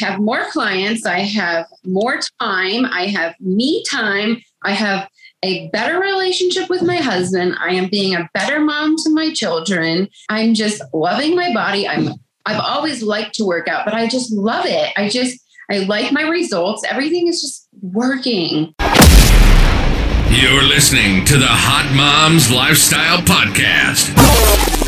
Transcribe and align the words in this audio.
have 0.00 0.20
more 0.20 0.44
clients. 0.50 1.06
I 1.06 1.20
have 1.20 1.66
more 1.84 2.20
time. 2.40 2.86
I 2.86 3.06
have 3.06 3.34
me 3.40 3.84
time. 3.84 4.42
I 4.62 4.72
have 4.72 5.08
a 5.42 5.68
better 5.68 6.00
relationship 6.00 6.68
with 6.68 6.82
my 6.82 6.96
husband. 6.96 7.56
I 7.60 7.74
am 7.74 7.88
being 7.88 8.14
a 8.14 8.28
better 8.34 8.60
mom 8.60 8.96
to 9.04 9.10
my 9.10 9.32
children. 9.32 10.08
I'm 10.28 10.54
just 10.54 10.82
loving 10.92 11.36
my 11.36 11.52
body. 11.52 11.86
I'm 11.86 12.14
I've 12.46 12.60
always 12.60 13.02
liked 13.02 13.34
to 13.34 13.44
work 13.44 13.68
out, 13.68 13.84
but 13.84 13.92
I 13.94 14.08
just 14.08 14.32
love 14.32 14.64
it. 14.66 14.92
I 14.96 15.08
just 15.08 15.38
I 15.70 15.78
like 15.80 16.12
my 16.12 16.22
results. 16.22 16.82
Everything 16.90 17.28
is 17.28 17.42
just 17.42 17.68
working. 17.82 18.74
You're 20.30 20.62
listening 20.62 21.24
to 21.26 21.36
the 21.38 21.46
Hot 21.46 21.94
Moms 21.94 22.50
Lifestyle 22.50 23.18
Podcast. 23.18 24.87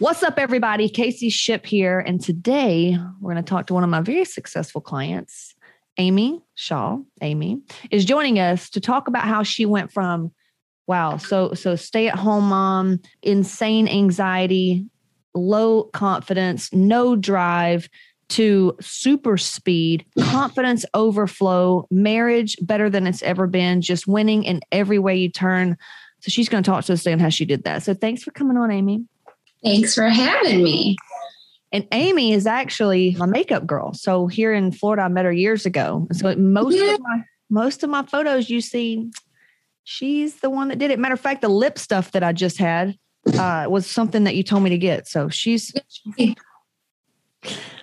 What's 0.00 0.22
up, 0.22 0.38
everybody? 0.38 0.88
Casey 0.88 1.28
Ship 1.28 1.66
here. 1.66 1.98
And 1.98 2.20
today 2.20 2.96
we're 3.20 3.32
going 3.32 3.44
to 3.44 3.50
talk 3.50 3.66
to 3.66 3.74
one 3.74 3.82
of 3.82 3.90
my 3.90 4.00
very 4.00 4.24
successful 4.24 4.80
clients, 4.80 5.56
Amy 5.96 6.40
Shaw. 6.54 6.98
Amy 7.20 7.62
is 7.90 8.04
joining 8.04 8.38
us 8.38 8.70
to 8.70 8.80
talk 8.80 9.08
about 9.08 9.24
how 9.24 9.42
she 9.42 9.66
went 9.66 9.90
from, 9.90 10.30
wow, 10.86 11.16
so, 11.16 11.52
so 11.52 11.74
stay 11.74 12.06
at 12.06 12.14
home 12.14 12.44
mom, 12.44 13.00
insane 13.24 13.88
anxiety, 13.88 14.86
low 15.34 15.82
confidence, 15.82 16.72
no 16.72 17.16
drive 17.16 17.88
to 18.28 18.76
super 18.80 19.36
speed, 19.36 20.06
confidence 20.30 20.84
overflow, 20.94 21.88
marriage 21.90 22.56
better 22.62 22.88
than 22.88 23.04
it's 23.08 23.22
ever 23.24 23.48
been, 23.48 23.80
just 23.80 24.06
winning 24.06 24.44
in 24.44 24.60
every 24.70 25.00
way 25.00 25.16
you 25.16 25.28
turn. 25.28 25.76
So 26.20 26.30
she's 26.30 26.48
going 26.48 26.62
to 26.62 26.70
talk 26.70 26.84
to 26.84 26.92
us 26.92 27.02
today 27.02 27.14
on 27.14 27.18
how 27.18 27.30
she 27.30 27.44
did 27.44 27.64
that. 27.64 27.82
So 27.82 27.94
thanks 27.94 28.22
for 28.22 28.30
coming 28.30 28.56
on, 28.56 28.70
Amy. 28.70 29.04
Thanks 29.62 29.94
for 29.94 30.08
having 30.08 30.62
me. 30.62 30.96
And 31.72 31.86
Amy 31.92 32.32
is 32.32 32.46
actually 32.46 33.14
my 33.18 33.26
makeup 33.26 33.66
girl. 33.66 33.92
So 33.92 34.26
here 34.26 34.54
in 34.54 34.72
Florida, 34.72 35.02
I 35.02 35.08
met 35.08 35.24
her 35.24 35.32
years 35.32 35.66
ago. 35.66 36.06
So 36.12 36.34
most 36.36 36.76
yeah. 36.76 36.94
of 36.94 37.00
my 37.00 37.24
most 37.50 37.82
of 37.82 37.90
my 37.90 38.02
photos 38.02 38.50
you 38.50 38.60
see, 38.60 39.10
she's 39.84 40.40
the 40.40 40.50
one 40.50 40.68
that 40.68 40.78
did 40.78 40.90
it. 40.90 40.98
Matter 40.98 41.14
of 41.14 41.20
fact, 41.20 41.40
the 41.40 41.48
lip 41.48 41.78
stuff 41.78 42.12
that 42.12 42.22
I 42.22 42.32
just 42.32 42.58
had 42.58 42.96
uh, 43.34 43.66
was 43.68 43.86
something 43.86 44.24
that 44.24 44.34
you 44.34 44.42
told 44.42 44.62
me 44.62 44.70
to 44.70 44.78
get. 44.78 45.08
So 45.08 45.28
she's 45.28 45.74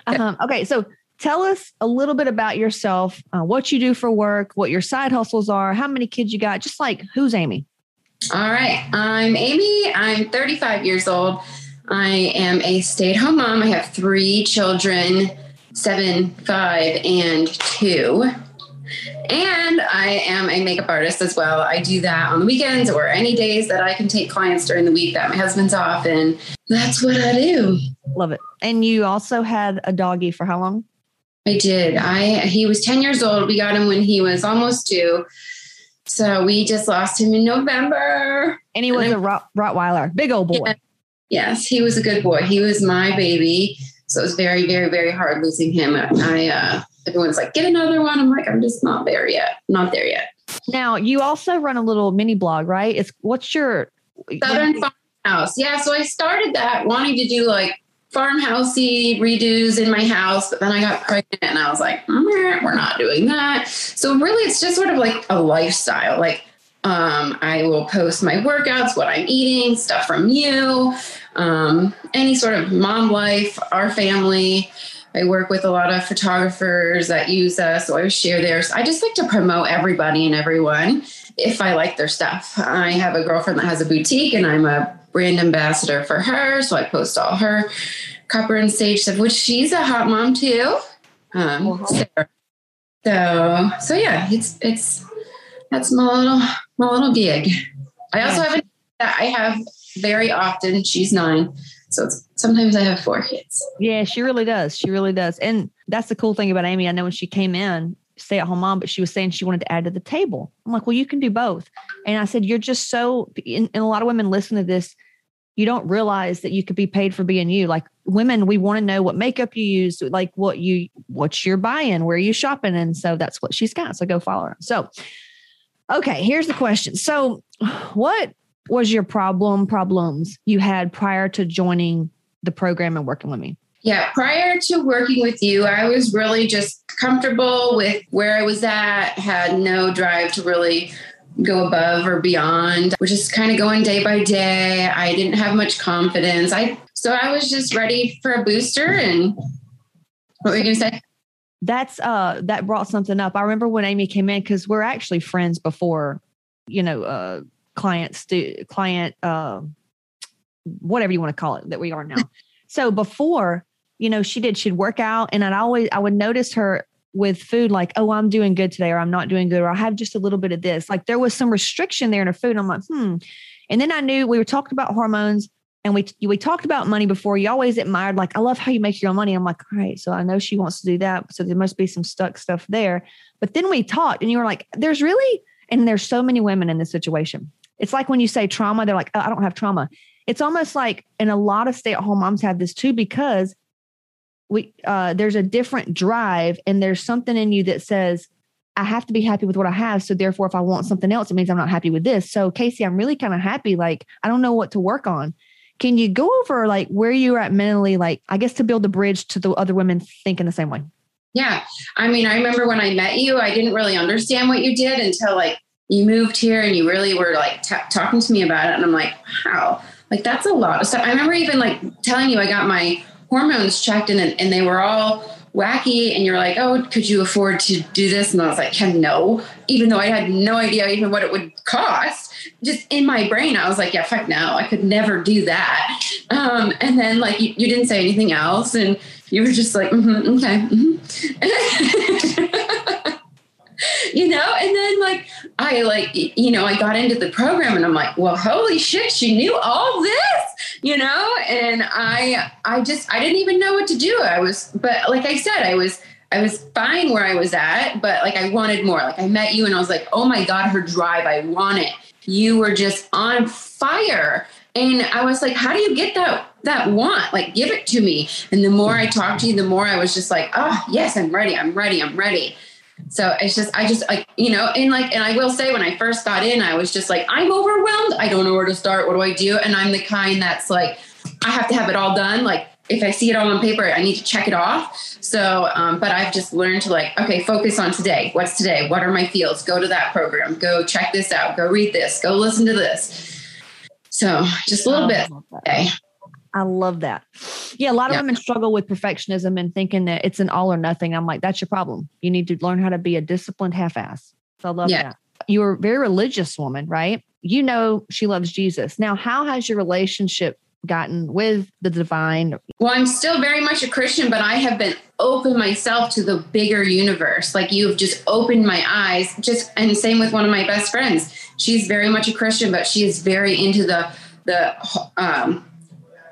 um, 0.07 0.37
okay. 0.43 0.65
So 0.65 0.85
tell 1.19 1.43
us 1.43 1.71
a 1.81 1.87
little 1.87 2.15
bit 2.15 2.27
about 2.27 2.57
yourself, 2.57 3.21
uh, 3.33 3.41
what 3.41 3.71
you 3.71 3.79
do 3.79 3.93
for 3.93 4.11
work, 4.11 4.51
what 4.55 4.69
your 4.69 4.81
side 4.81 5.11
hustles 5.11 5.49
are, 5.49 5.73
how 5.73 5.87
many 5.87 6.07
kids 6.07 6.33
you 6.33 6.39
got, 6.39 6.61
just 6.61 6.79
like 6.79 7.03
who's 7.13 7.33
Amy. 7.33 7.65
All 8.33 8.49
right. 8.49 8.89
I'm 8.93 9.35
Amy. 9.35 9.93
I'm 9.93 10.29
35 10.29 10.85
years 10.85 11.07
old. 11.07 11.41
I 11.89 12.31
am 12.35 12.61
a 12.61 12.81
stay 12.81 13.11
at 13.11 13.17
home 13.17 13.37
mom. 13.37 13.61
I 13.61 13.67
have 13.67 13.91
three 13.93 14.43
children 14.43 15.31
seven, 15.75 16.29
five, 16.45 17.01
and 17.03 17.47
two. 17.47 18.23
And 19.29 19.81
I 19.81 20.21
am 20.25 20.49
a 20.49 20.63
makeup 20.63 20.87
artist 20.89 21.21
as 21.21 21.35
well. 21.35 21.61
I 21.61 21.81
do 21.81 22.01
that 22.01 22.31
on 22.31 22.39
the 22.39 22.45
weekends 22.45 22.89
or 22.89 23.07
any 23.07 23.35
days 23.35 23.67
that 23.67 23.83
I 23.83 23.93
can 23.93 24.07
take 24.07 24.29
clients 24.29 24.65
during 24.65 24.85
the 24.85 24.91
week 24.91 25.13
that 25.15 25.29
my 25.29 25.35
husband's 25.35 25.73
off. 25.73 26.05
And 26.05 26.39
that's 26.69 27.03
what 27.03 27.19
I 27.19 27.33
do. 27.33 27.79
Love 28.15 28.31
it. 28.31 28.39
And 28.61 28.85
you 28.85 29.03
also 29.03 29.41
had 29.41 29.81
a 29.83 29.91
doggy 29.91 30.31
for 30.31 30.45
how 30.45 30.59
long? 30.59 30.85
I 31.47 31.57
did. 31.57 31.97
I 31.97 32.39
he 32.39 32.65
was 32.65 32.83
10 32.83 33.01
years 33.01 33.21
old. 33.21 33.47
We 33.47 33.57
got 33.57 33.75
him 33.75 33.87
when 33.87 34.01
he 34.01 34.21
was 34.21 34.43
almost 34.43 34.87
two. 34.87 35.25
So 36.07 36.45
we 36.45 36.65
just 36.65 36.87
lost 36.87 37.19
him 37.19 37.33
in 37.33 37.43
November. 37.43 38.59
And 38.75 38.85
he 38.85 38.91
was 38.91 39.05
and 39.05 39.15
a 39.15 39.17
Rott- 39.17 39.47
Rottweiler, 39.57 40.15
big 40.15 40.31
old 40.31 40.47
boy. 40.47 40.61
Yeah. 40.65 40.73
Yes, 41.29 41.65
he 41.65 41.81
was 41.81 41.97
a 41.97 42.03
good 42.03 42.23
boy. 42.23 42.41
He 42.41 42.59
was 42.59 42.81
my 42.81 43.15
baby. 43.15 43.77
So 44.07 44.19
it 44.19 44.23
was 44.23 44.35
very, 44.35 44.67
very, 44.67 44.89
very 44.89 45.11
hard 45.11 45.43
losing 45.43 45.73
him. 45.73 45.95
I, 45.95 46.49
uh, 46.49 46.81
everyone's 47.07 47.37
like, 47.37 47.53
get 47.53 47.65
another 47.65 48.01
one. 48.01 48.19
I'm 48.19 48.29
like, 48.29 48.47
I'm 48.47 48.61
just 48.61 48.83
not 48.83 49.05
there 49.05 49.27
yet. 49.27 49.57
Not 49.67 49.91
there 49.91 50.05
yet. 50.05 50.29
Now 50.67 50.95
you 50.95 51.21
also 51.21 51.57
run 51.57 51.77
a 51.77 51.81
little 51.81 52.11
mini 52.11 52.35
blog, 52.35 52.67
right? 52.67 52.95
It's 52.95 53.11
what's 53.21 53.53
your 53.55 53.91
Southern 54.43 54.81
Farmhaus? 54.81 55.53
Yeah. 55.57 55.77
So 55.77 55.93
I 55.93 56.03
started 56.03 56.53
that 56.53 56.85
wanting 56.85 57.15
to 57.15 57.27
do 57.27 57.47
like 57.47 57.81
farmhousey 58.13 59.19
redos 59.19 59.81
in 59.81 59.91
my 59.91 60.05
house, 60.05 60.49
but 60.49 60.59
then 60.59 60.71
I 60.71 60.79
got 60.79 61.03
pregnant 61.03 61.43
and 61.43 61.59
I 61.59 61.69
was 61.69 61.79
like, 61.79 62.05
mm, 62.07 62.23
we're 62.63 62.75
not 62.75 62.97
doing 62.97 63.25
that. 63.25 63.67
So 63.67 64.15
really, 64.15 64.43
it's 64.43 64.61
just 64.61 64.75
sort 64.75 64.89
of 64.89 64.97
like 64.97 65.25
a 65.29 65.41
lifestyle. 65.41 66.19
Like 66.19 66.43
um, 66.85 67.35
I 67.41 67.63
will 67.63 67.85
post 67.85 68.21
my 68.21 68.35
workouts, 68.35 68.95
what 68.95 69.07
I'm 69.07 69.25
eating, 69.27 69.75
stuff 69.75 70.05
from 70.05 70.29
you, 70.29 70.95
um, 71.35 71.95
any 72.13 72.35
sort 72.35 72.53
of 72.53 72.71
mom 72.71 73.09
life, 73.09 73.57
our 73.71 73.89
family. 73.89 74.71
I 75.15 75.23
work 75.23 75.49
with 75.49 75.65
a 75.65 75.71
lot 75.71 75.91
of 75.91 76.05
photographers 76.05 77.07
that 77.07 77.29
use 77.29 77.57
us, 77.57 77.87
so 77.87 77.97
I 77.97 78.07
share 78.09 78.39
theirs. 78.39 78.71
I 78.71 78.83
just 78.83 79.01
like 79.01 79.15
to 79.15 79.27
promote 79.27 79.67
everybody 79.67 80.27
and 80.27 80.35
everyone 80.35 81.01
if 81.37 81.59
I 81.59 81.73
like 81.73 81.97
their 81.97 82.07
stuff. 82.07 82.53
I 82.59 82.91
have 82.91 83.15
a 83.15 83.23
girlfriend 83.23 83.57
that 83.57 83.65
has 83.65 83.81
a 83.81 83.85
boutique, 83.85 84.35
and 84.35 84.45
I'm 84.45 84.65
a 84.65 84.95
brand 85.11 85.39
ambassador 85.39 86.03
for 86.03 86.19
her. 86.19 86.61
So 86.61 86.75
I 86.75 86.83
post 86.83 87.17
all 87.17 87.35
her 87.37 87.63
copper 88.27 88.57
and 88.57 88.71
sage 88.71 89.01
stuff, 89.01 89.17
which 89.17 89.33
she's 89.33 89.71
a 89.71 89.83
hot 89.83 90.07
mom 90.07 90.35
too. 90.35 90.77
Um, 91.33 91.83
so, 93.03 93.69
so 93.79 93.95
yeah, 93.95 94.27
it's 94.29 94.59
it's 94.61 95.03
that's 95.71 95.91
my 95.91 96.03
little 96.03 96.41
my 96.77 96.87
little 96.87 97.13
gig. 97.13 97.49
I 98.13 98.21
also 98.21 98.41
have 98.41 98.59
a, 98.59 98.63
I 98.99 99.25
have 99.25 99.59
very 99.97 100.31
often. 100.31 100.83
She's 100.83 101.11
nine, 101.11 101.53
so 101.89 102.09
sometimes 102.35 102.75
I 102.75 102.81
have 102.81 102.99
four 102.99 103.21
kids. 103.23 103.65
Yeah, 103.79 104.03
she 104.03 104.21
really 104.21 104.45
does. 104.45 104.77
She 104.77 104.89
really 104.89 105.13
does, 105.13 105.39
and 105.39 105.69
that's 105.87 106.09
the 106.09 106.15
cool 106.15 106.33
thing 106.33 106.51
about 106.51 106.65
Amy. 106.65 106.87
I 106.87 106.91
know 106.91 107.03
when 107.03 107.11
she 107.11 107.27
came 107.27 107.55
in, 107.55 107.95
stay 108.17 108.39
at 108.39 108.47
home 108.47 108.59
mom, 108.59 108.79
but 108.79 108.89
she 108.89 109.01
was 109.01 109.11
saying 109.11 109.31
she 109.31 109.45
wanted 109.45 109.61
to 109.61 109.71
add 109.71 109.85
to 109.85 109.91
the 109.91 109.99
table. 109.99 110.51
I'm 110.65 110.71
like, 110.71 110.87
well, 110.87 110.95
you 110.95 111.05
can 111.05 111.19
do 111.19 111.29
both. 111.29 111.69
And 112.05 112.17
I 112.17 112.25
said, 112.25 112.45
you're 112.45 112.57
just 112.57 112.89
so, 112.89 113.31
and, 113.45 113.69
a 113.73 113.83
lot 113.83 114.01
of 114.01 114.07
women 114.07 114.29
listen 114.29 114.57
to 114.57 114.63
this 114.63 114.95
you 115.55 115.65
don't 115.65 115.87
realize 115.87 116.41
that 116.41 116.51
you 116.51 116.63
could 116.63 116.75
be 116.75 116.87
paid 116.87 117.15
for 117.15 117.23
being 117.23 117.49
you. 117.49 117.67
Like 117.67 117.85
women, 118.03 118.45
we 118.45 118.57
want 118.57 118.77
to 118.77 118.85
know 118.85 119.01
what 119.01 119.15
makeup 119.15 119.55
you 119.55 119.63
use, 119.63 120.01
like 120.01 120.31
what 120.35 120.59
you 120.59 120.89
what's 121.07 121.45
your 121.45 121.57
buy-in, 121.57 122.05
where 122.05 122.15
are 122.15 122.19
you 122.19 122.33
shopping, 122.33 122.75
and 122.75 122.95
so 122.95 123.15
that's 123.15 123.41
what 123.41 123.53
she's 123.53 123.73
got. 123.73 123.95
So 123.95 124.05
go 124.05 124.19
follow 124.19 124.45
her. 124.45 124.57
So, 124.59 124.89
okay, 125.91 126.23
here's 126.23 126.47
the 126.47 126.53
question. 126.53 126.95
So, 126.95 127.43
what 127.93 128.33
was 128.69 128.91
your 128.91 129.03
problem 129.03 129.67
problems 129.67 130.37
you 130.45 130.59
had 130.59 130.91
prior 130.91 131.29
to 131.29 131.45
joining 131.45 132.09
the 132.43 132.51
program 132.51 132.97
and 132.97 133.05
working 133.05 133.31
with 133.31 133.39
me? 133.39 133.57
Yeah, 133.81 134.11
prior 134.13 134.59
to 134.59 134.77
working 134.83 135.21
with 135.21 135.43
you, 135.43 135.65
I 135.65 135.87
was 135.87 136.13
really 136.13 136.47
just 136.47 136.83
comfortable 136.99 137.75
with 137.75 138.01
where 138.09 138.35
I 138.35 138.41
was 138.41 138.63
at, 138.63 139.09
had 139.19 139.59
no 139.59 139.93
drive 139.93 140.31
to 140.33 140.43
really 140.43 140.91
go 141.43 141.67
above 141.67 142.07
or 142.07 142.19
beyond. 142.19 142.95
We're 142.99 143.07
just 143.07 143.31
kind 143.31 143.51
of 143.51 143.57
going 143.57 143.83
day 143.83 144.03
by 144.03 144.23
day. 144.23 144.87
I 144.87 145.13
didn't 145.13 145.37
have 145.37 145.55
much 145.55 145.77
confidence. 145.77 146.51
I 146.51 146.79
so 146.93 147.11
I 147.11 147.31
was 147.31 147.49
just 147.49 147.75
ready 147.75 148.19
for 148.23 148.31
a 148.31 148.43
booster 148.43 148.87
and 148.87 149.35
what 150.41 150.51
were 150.51 150.57
you 150.57 150.63
gonna 150.63 150.75
say? 150.75 151.01
That's 151.65 151.99
uh 151.99 152.41
that 152.43 152.67
brought 152.67 152.87
something 152.87 153.19
up. 153.19 153.35
I 153.35 153.41
remember 153.41 153.67
when 153.67 153.85
Amy 153.85 154.07
came 154.07 154.29
in 154.29 154.41
because 154.41 154.67
we're 154.67 154.81
actually 154.81 155.19
friends 155.19 155.59
before, 155.59 156.21
you 156.67 156.83
know, 156.83 157.03
uh 157.03 157.41
client 157.75 158.15
stu- 158.15 158.63
client 158.69 159.15
uh 159.23 159.61
whatever 160.79 161.11
you 161.11 161.19
want 161.19 161.35
to 161.35 161.39
call 161.39 161.55
it 161.57 161.69
that 161.69 161.79
we 161.79 161.91
are 161.91 162.03
now. 162.03 162.29
so 162.67 162.91
before, 162.91 163.65
you 163.97 164.09
know, 164.09 164.21
she 164.21 164.39
did 164.39 164.57
she'd 164.57 164.73
work 164.73 164.99
out 164.99 165.29
and 165.33 165.43
I'd 165.43 165.53
always 165.53 165.89
I 165.91 165.99
would 165.99 166.13
notice 166.13 166.53
her 166.53 166.85
with 167.15 167.41
food 167.41 167.71
like 167.71 167.93
oh 167.95 168.11
i'm 168.11 168.29
doing 168.29 168.53
good 168.53 168.73
today 168.73 168.91
or 168.91 168.99
i'm 168.99 169.09
not 169.09 169.29
doing 169.29 169.47
good 169.47 169.61
or 169.61 169.69
i 169.69 169.75
have 169.75 169.95
just 169.95 170.15
a 170.15 170.19
little 170.19 170.37
bit 170.37 170.51
of 170.51 170.61
this 170.61 170.89
like 170.89 171.05
there 171.05 171.17
was 171.17 171.33
some 171.33 171.49
restriction 171.49 172.11
there 172.11 172.19
in 172.19 172.27
her 172.27 172.33
food 172.33 172.57
i'm 172.57 172.67
like 172.67 172.81
hmm 172.89 173.15
and 173.69 173.79
then 173.79 173.89
i 173.89 174.01
knew 174.01 174.27
we 174.27 174.37
were 174.37 174.43
talking 174.43 174.73
about 174.73 174.93
hormones 174.93 175.47
and 175.85 175.93
we 175.93 176.05
we 176.23 176.35
talked 176.35 176.65
about 176.65 176.87
money 176.87 177.05
before 177.05 177.37
you 177.37 177.47
always 177.47 177.77
admired 177.77 178.17
like 178.17 178.35
i 178.35 178.39
love 178.41 178.57
how 178.57 178.71
you 178.71 178.79
make 178.81 179.01
your 179.01 179.09
own 179.09 179.15
money 179.15 179.33
i'm 179.33 179.45
like 179.45 179.61
all 179.71 179.79
right 179.79 179.99
so 179.99 180.11
i 180.11 180.23
know 180.23 180.39
she 180.39 180.57
wants 180.57 180.81
to 180.81 180.87
do 180.87 180.97
that 180.97 181.31
so 181.33 181.43
there 181.43 181.55
must 181.55 181.77
be 181.77 181.87
some 181.87 182.03
stuck 182.03 182.37
stuff 182.37 182.65
there 182.67 183.05
but 183.39 183.53
then 183.53 183.69
we 183.69 183.83
talked 183.83 184.21
and 184.21 184.31
you 184.31 184.37
were 184.37 184.43
like 184.43 184.67
there's 184.73 185.01
really 185.01 185.41
and 185.69 185.87
there's 185.87 186.01
so 186.01 186.21
many 186.21 186.41
women 186.41 186.69
in 186.69 186.79
this 186.79 186.91
situation 186.91 187.49
it's 187.77 187.93
like 187.93 188.09
when 188.09 188.19
you 188.19 188.27
say 188.27 188.47
trauma 188.47 188.85
they're 188.85 188.95
like 188.95 189.11
oh, 189.13 189.19
i 189.19 189.29
don't 189.29 189.43
have 189.43 189.53
trauma 189.53 189.87
it's 190.27 190.41
almost 190.41 190.75
like 190.75 191.05
and 191.19 191.29
a 191.29 191.35
lot 191.35 191.67
of 191.67 191.75
stay-at-home 191.75 192.19
moms 192.19 192.41
have 192.41 192.59
this 192.59 192.73
too 192.73 192.91
because 192.91 193.55
we 194.49 194.73
uh, 194.85 195.13
there's 195.13 195.35
a 195.35 195.41
different 195.41 195.93
drive 195.93 196.59
and 196.67 196.81
there's 196.81 197.01
something 197.01 197.37
in 197.37 197.51
you 197.51 197.63
that 197.63 197.81
says 197.81 198.27
I 198.77 198.83
have 198.83 199.05
to 199.05 199.13
be 199.13 199.21
happy 199.21 199.45
with 199.45 199.55
what 199.55 199.65
I 199.65 199.71
have. 199.71 200.03
So 200.03 200.13
therefore, 200.13 200.47
if 200.47 200.53
I 200.53 200.59
want 200.59 200.85
something 200.85 201.11
else, 201.11 201.31
it 201.31 201.33
means 201.33 201.49
I'm 201.49 201.55
not 201.55 201.69
happy 201.69 201.89
with 201.89 202.03
this. 202.03 202.29
So 202.29 202.51
Casey, 202.51 202.85
I'm 202.85 202.97
really 202.97 203.15
kind 203.15 203.33
of 203.33 203.39
happy. 203.39 203.77
Like 203.77 204.05
I 204.21 204.27
don't 204.27 204.41
know 204.41 204.51
what 204.51 204.71
to 204.71 204.79
work 204.81 205.07
on. 205.07 205.33
Can 205.79 205.97
you 205.97 206.09
go 206.09 206.29
over 206.41 206.67
like 206.67 206.87
where 206.87 207.11
you're 207.11 207.39
at 207.39 207.51
mentally, 207.51 207.97
like 207.97 208.21
I 208.29 208.37
guess 208.37 208.53
to 208.53 208.63
build 208.63 208.83
the 208.83 208.89
bridge 208.89 209.27
to 209.29 209.39
the 209.39 209.51
other 209.51 209.73
women 209.73 209.99
thinking 209.99 210.45
the 210.45 210.51
same 210.51 210.69
way? 210.69 210.83
Yeah. 211.33 211.65
I 211.97 212.07
mean, 212.07 212.25
I 212.25 212.35
remember 212.35 212.65
when 212.67 212.79
I 212.79 212.93
met 212.93 213.17
you, 213.19 213.37
I 213.37 213.53
didn't 213.53 213.73
really 213.73 213.97
understand 213.97 214.47
what 214.47 214.61
you 214.61 214.75
did 214.75 214.99
until 214.99 215.35
like 215.35 215.59
you 215.89 216.05
moved 216.05 216.37
here 216.37 216.61
and 216.61 216.75
you 216.75 216.89
really 216.89 217.13
were 217.13 217.33
like 217.33 217.61
t- 217.61 217.75
talking 217.91 218.21
to 218.21 218.33
me 218.33 218.41
about 218.41 218.69
it. 218.69 218.75
And 218.75 218.85
I'm 218.85 218.93
like, 218.93 219.13
wow, 219.45 219.81
like 220.09 220.23
that's 220.23 220.45
a 220.45 220.53
lot 220.53 220.79
of 220.79 220.87
stuff. 220.87 221.05
I 221.05 221.09
remember 221.09 221.33
even 221.33 221.59
like 221.59 221.81
telling 222.01 222.29
you 222.29 222.39
I 222.39 222.47
got 222.47 222.67
my 222.67 223.03
hormones 223.29 223.81
checked 223.81 224.09
and, 224.09 224.19
and 224.39 224.51
they 224.51 224.61
were 224.61 224.79
all 224.79 225.29
wacky 225.53 226.15
and 226.15 226.23
you're 226.23 226.37
like, 226.37 226.57
oh, 226.57 226.83
could 226.91 227.07
you 227.07 227.21
afford 227.21 227.59
to 227.61 227.81
do 227.93 228.09
this? 228.09 228.33
And 228.33 228.41
I 228.41 228.47
was 228.47 228.57
like, 228.57 228.79
yeah, 228.79 228.91
no, 228.91 229.41
even 229.67 229.89
though 229.89 229.99
I 229.99 230.07
had 230.07 230.29
no 230.29 230.55
idea 230.55 230.87
even 230.89 231.11
what 231.11 231.23
it 231.23 231.31
would 231.31 231.51
cost. 231.65 232.33
Just 232.63 232.87
in 232.89 233.05
my 233.05 233.27
brain, 233.27 233.55
I 233.55 233.67
was 233.69 233.77
like, 233.77 233.93
yeah, 233.93 234.03
fuck 234.03 234.27
no, 234.27 234.55
I 234.55 234.67
could 234.67 234.83
never 234.83 235.21
do 235.21 235.45
that. 235.45 236.01
Um, 236.29 236.73
and 236.81 236.97
then 236.99 237.19
like 237.19 237.39
you, 237.39 237.53
you, 237.57 237.67
didn't 237.67 237.87
say 237.87 237.99
anything 237.99 238.31
else, 238.31 238.75
and 238.75 238.99
you 239.29 239.41
were 239.41 239.51
just 239.51 239.75
like, 239.75 239.91
mm-hmm, 239.91 240.29
okay, 240.37 240.67
mm-hmm. 240.69 240.95
you 244.17 244.27
know. 244.27 244.55
And 244.59 244.75
then 244.75 244.99
like 244.99 245.27
I 245.59 245.81
like 245.83 246.09
you 246.13 246.51
know 246.51 246.65
I 246.65 246.77
got 246.79 246.95
into 246.95 247.15
the 247.15 247.29
program, 247.29 247.75
and 247.75 247.85
I'm 247.85 247.93
like, 247.93 248.17
well, 248.17 248.37
holy 248.37 248.79
shit, 248.79 249.11
she 249.11 249.37
knew 249.37 249.55
all 249.57 250.01
this 250.01 250.55
you 250.81 250.97
know 250.97 251.35
and 251.47 251.83
i 251.83 252.51
i 252.65 252.81
just 252.81 253.11
i 253.11 253.19
didn't 253.19 253.37
even 253.37 253.59
know 253.59 253.73
what 253.73 253.87
to 253.87 253.97
do 253.97 254.21
i 254.23 254.39
was 254.39 254.71
but 254.75 255.09
like 255.09 255.25
i 255.25 255.35
said 255.35 255.63
i 255.63 255.73
was 255.73 256.01
i 256.35 256.41
was 256.41 256.63
fine 256.75 257.11
where 257.11 257.25
i 257.25 257.33
was 257.33 257.53
at 257.53 257.99
but 258.01 258.21
like 258.23 258.35
i 258.35 258.49
wanted 258.49 258.85
more 258.85 258.97
like 258.97 259.19
i 259.19 259.27
met 259.27 259.55
you 259.55 259.65
and 259.65 259.73
i 259.73 259.79
was 259.79 259.89
like 259.89 260.07
oh 260.13 260.25
my 260.25 260.43
god 260.45 260.69
her 260.69 260.81
drive 260.81 261.25
i 261.25 261.41
want 261.41 261.77
it 261.77 261.91
you 262.23 262.57
were 262.57 262.73
just 262.73 263.07
on 263.13 263.47
fire 263.47 264.47
and 264.75 265.03
i 265.03 265.23
was 265.23 265.41
like 265.41 265.53
how 265.53 265.73
do 265.73 265.79
you 265.79 265.95
get 265.95 266.13
that 266.15 266.47
that 266.63 266.91
want 266.91 267.31
like 267.33 267.53
give 267.53 267.69
it 267.69 267.85
to 267.87 268.01
me 268.01 268.27
and 268.51 268.63
the 268.63 268.69
more 268.69 268.95
i 268.95 269.05
talked 269.05 269.41
to 269.41 269.47
you 269.47 269.55
the 269.55 269.63
more 269.63 269.85
i 269.85 269.97
was 269.97 270.13
just 270.13 270.31
like 270.31 270.49
oh 270.55 270.83
yes 270.91 271.17
i'm 271.17 271.33
ready 271.33 271.55
i'm 271.55 271.73
ready 271.73 272.01
i'm 272.01 272.15
ready 272.17 272.55
so 273.09 273.35
it's 273.41 273.55
just, 273.55 273.75
I 273.75 273.87
just 273.87 274.03
like, 274.07 274.27
you 274.37 274.51
know, 274.51 274.67
and 274.75 274.89
like, 274.89 275.13
and 275.13 275.23
I 275.23 275.35
will 275.35 275.49
say 275.49 275.73
when 275.73 275.81
I 275.81 275.97
first 275.97 276.25
got 276.25 276.43
in, 276.43 276.61
I 276.61 276.75
was 276.75 276.93
just 276.93 277.09
like, 277.09 277.25
I'm 277.29 277.51
overwhelmed. 277.51 278.13
I 278.17 278.29
don't 278.29 278.45
know 278.45 278.53
where 278.53 278.65
to 278.65 278.75
start. 278.75 279.07
What 279.07 279.13
do 279.13 279.21
I 279.21 279.33
do? 279.33 279.57
And 279.57 279.75
I'm 279.75 279.91
the 279.91 280.01
kind 280.01 280.41
that's 280.41 280.69
like, 280.69 280.97
I 281.43 281.49
have 281.49 281.67
to 281.69 281.75
have 281.75 281.89
it 281.89 281.95
all 281.95 282.15
done. 282.15 282.43
Like 282.43 282.67
if 282.87 283.03
I 283.03 283.11
see 283.11 283.29
it 283.29 283.35
all 283.35 283.49
on 283.49 283.61
paper, 283.61 283.83
I 283.91 284.01
need 284.01 284.15
to 284.15 284.23
check 284.23 284.47
it 284.47 284.53
off. 284.53 284.95
So, 285.21 285.69
um, 285.73 285.99
but 285.99 286.11
I've 286.11 286.33
just 286.33 286.53
learned 286.53 286.83
to 286.83 286.91
like, 286.91 287.19
okay, 287.19 287.43
focus 287.43 287.79
on 287.79 287.91
today. 287.91 288.29
What's 288.33 288.57
today? 288.57 288.87
What 288.89 289.01
are 289.01 289.11
my 289.11 289.25
fields? 289.25 289.63
Go 289.63 289.79
to 289.79 289.87
that 289.87 290.13
program. 290.13 290.55
Go 290.55 290.85
check 290.85 291.11
this 291.11 291.31
out. 291.31 291.57
Go 291.57 291.67
read 291.67 291.93
this. 291.93 292.21
Go 292.21 292.35
listen 292.35 292.65
to 292.67 292.73
this. 292.73 293.43
So 294.09 294.45
just 294.67 294.85
a 294.85 294.89
little 294.89 295.07
bit. 295.07 295.29
Okay. 295.57 295.87
I 296.53 296.61
love 296.61 297.01
that. 297.01 297.23
Yeah, 297.77 297.91
a 297.91 297.93
lot 297.93 298.11
of 298.11 298.15
yeah. 298.15 298.21
women 298.21 298.37
struggle 298.37 298.71
with 298.71 298.87
perfectionism 298.87 299.59
and 299.59 299.75
thinking 299.75 300.05
that 300.05 300.23
it's 300.23 300.39
an 300.39 300.49
all 300.49 300.71
or 300.71 300.77
nothing. 300.77 301.13
I'm 301.13 301.25
like, 301.25 301.41
that's 301.41 301.59
your 301.59 301.67
problem. 301.67 302.07
You 302.21 302.31
need 302.31 302.47
to 302.47 302.57
learn 302.61 302.81
how 302.81 302.89
to 302.89 302.97
be 302.97 303.17
a 303.17 303.21
disciplined 303.21 303.73
half 303.73 303.97
ass. 303.97 304.33
So 304.61 304.69
I 304.69 304.71
love 304.71 304.89
yeah. 304.89 305.03
that. 305.03 305.17
You're 305.47 305.73
a 305.73 305.77
very 305.77 305.97
religious 305.97 306.57
woman, 306.57 306.85
right? 306.87 307.21
You 307.41 307.61
know 307.61 308.05
she 308.09 308.25
loves 308.25 308.51
Jesus. 308.51 308.97
Now, 308.97 309.15
how 309.15 309.43
has 309.45 309.67
your 309.67 309.77
relationship 309.77 310.57
gotten 310.85 311.31
with 311.33 311.69
the 311.81 311.89
divine? 311.89 312.59
Well, 312.79 312.93
I'm 312.93 313.05
still 313.05 313.39
very 313.41 313.61
much 313.61 313.83
a 313.83 313.89
Christian, 313.89 314.29
but 314.29 314.41
I 314.41 314.55
have 314.55 314.77
been 314.77 314.95
open 315.19 315.57
myself 315.57 316.11
to 316.11 316.23
the 316.23 316.37
bigger 316.37 316.83
universe. 316.83 317.55
Like 317.55 317.71
you've 317.71 317.97
just 317.97 318.23
opened 318.27 318.65
my 318.65 318.83
eyes. 318.87 319.33
Just 319.39 319.71
and 319.77 319.95
same 319.97 320.19
with 320.19 320.33
one 320.33 320.45
of 320.45 320.51
my 320.51 320.65
best 320.65 320.91
friends. 320.91 321.33
She's 321.57 321.87
very 321.87 322.09
much 322.09 322.27
a 322.27 322.33
Christian, 322.33 322.71
but 322.71 322.85
she 322.87 323.05
is 323.05 323.21
very 323.21 323.63
into 323.63 323.85
the 323.85 324.11
the 324.45 324.75
um 325.17 325.65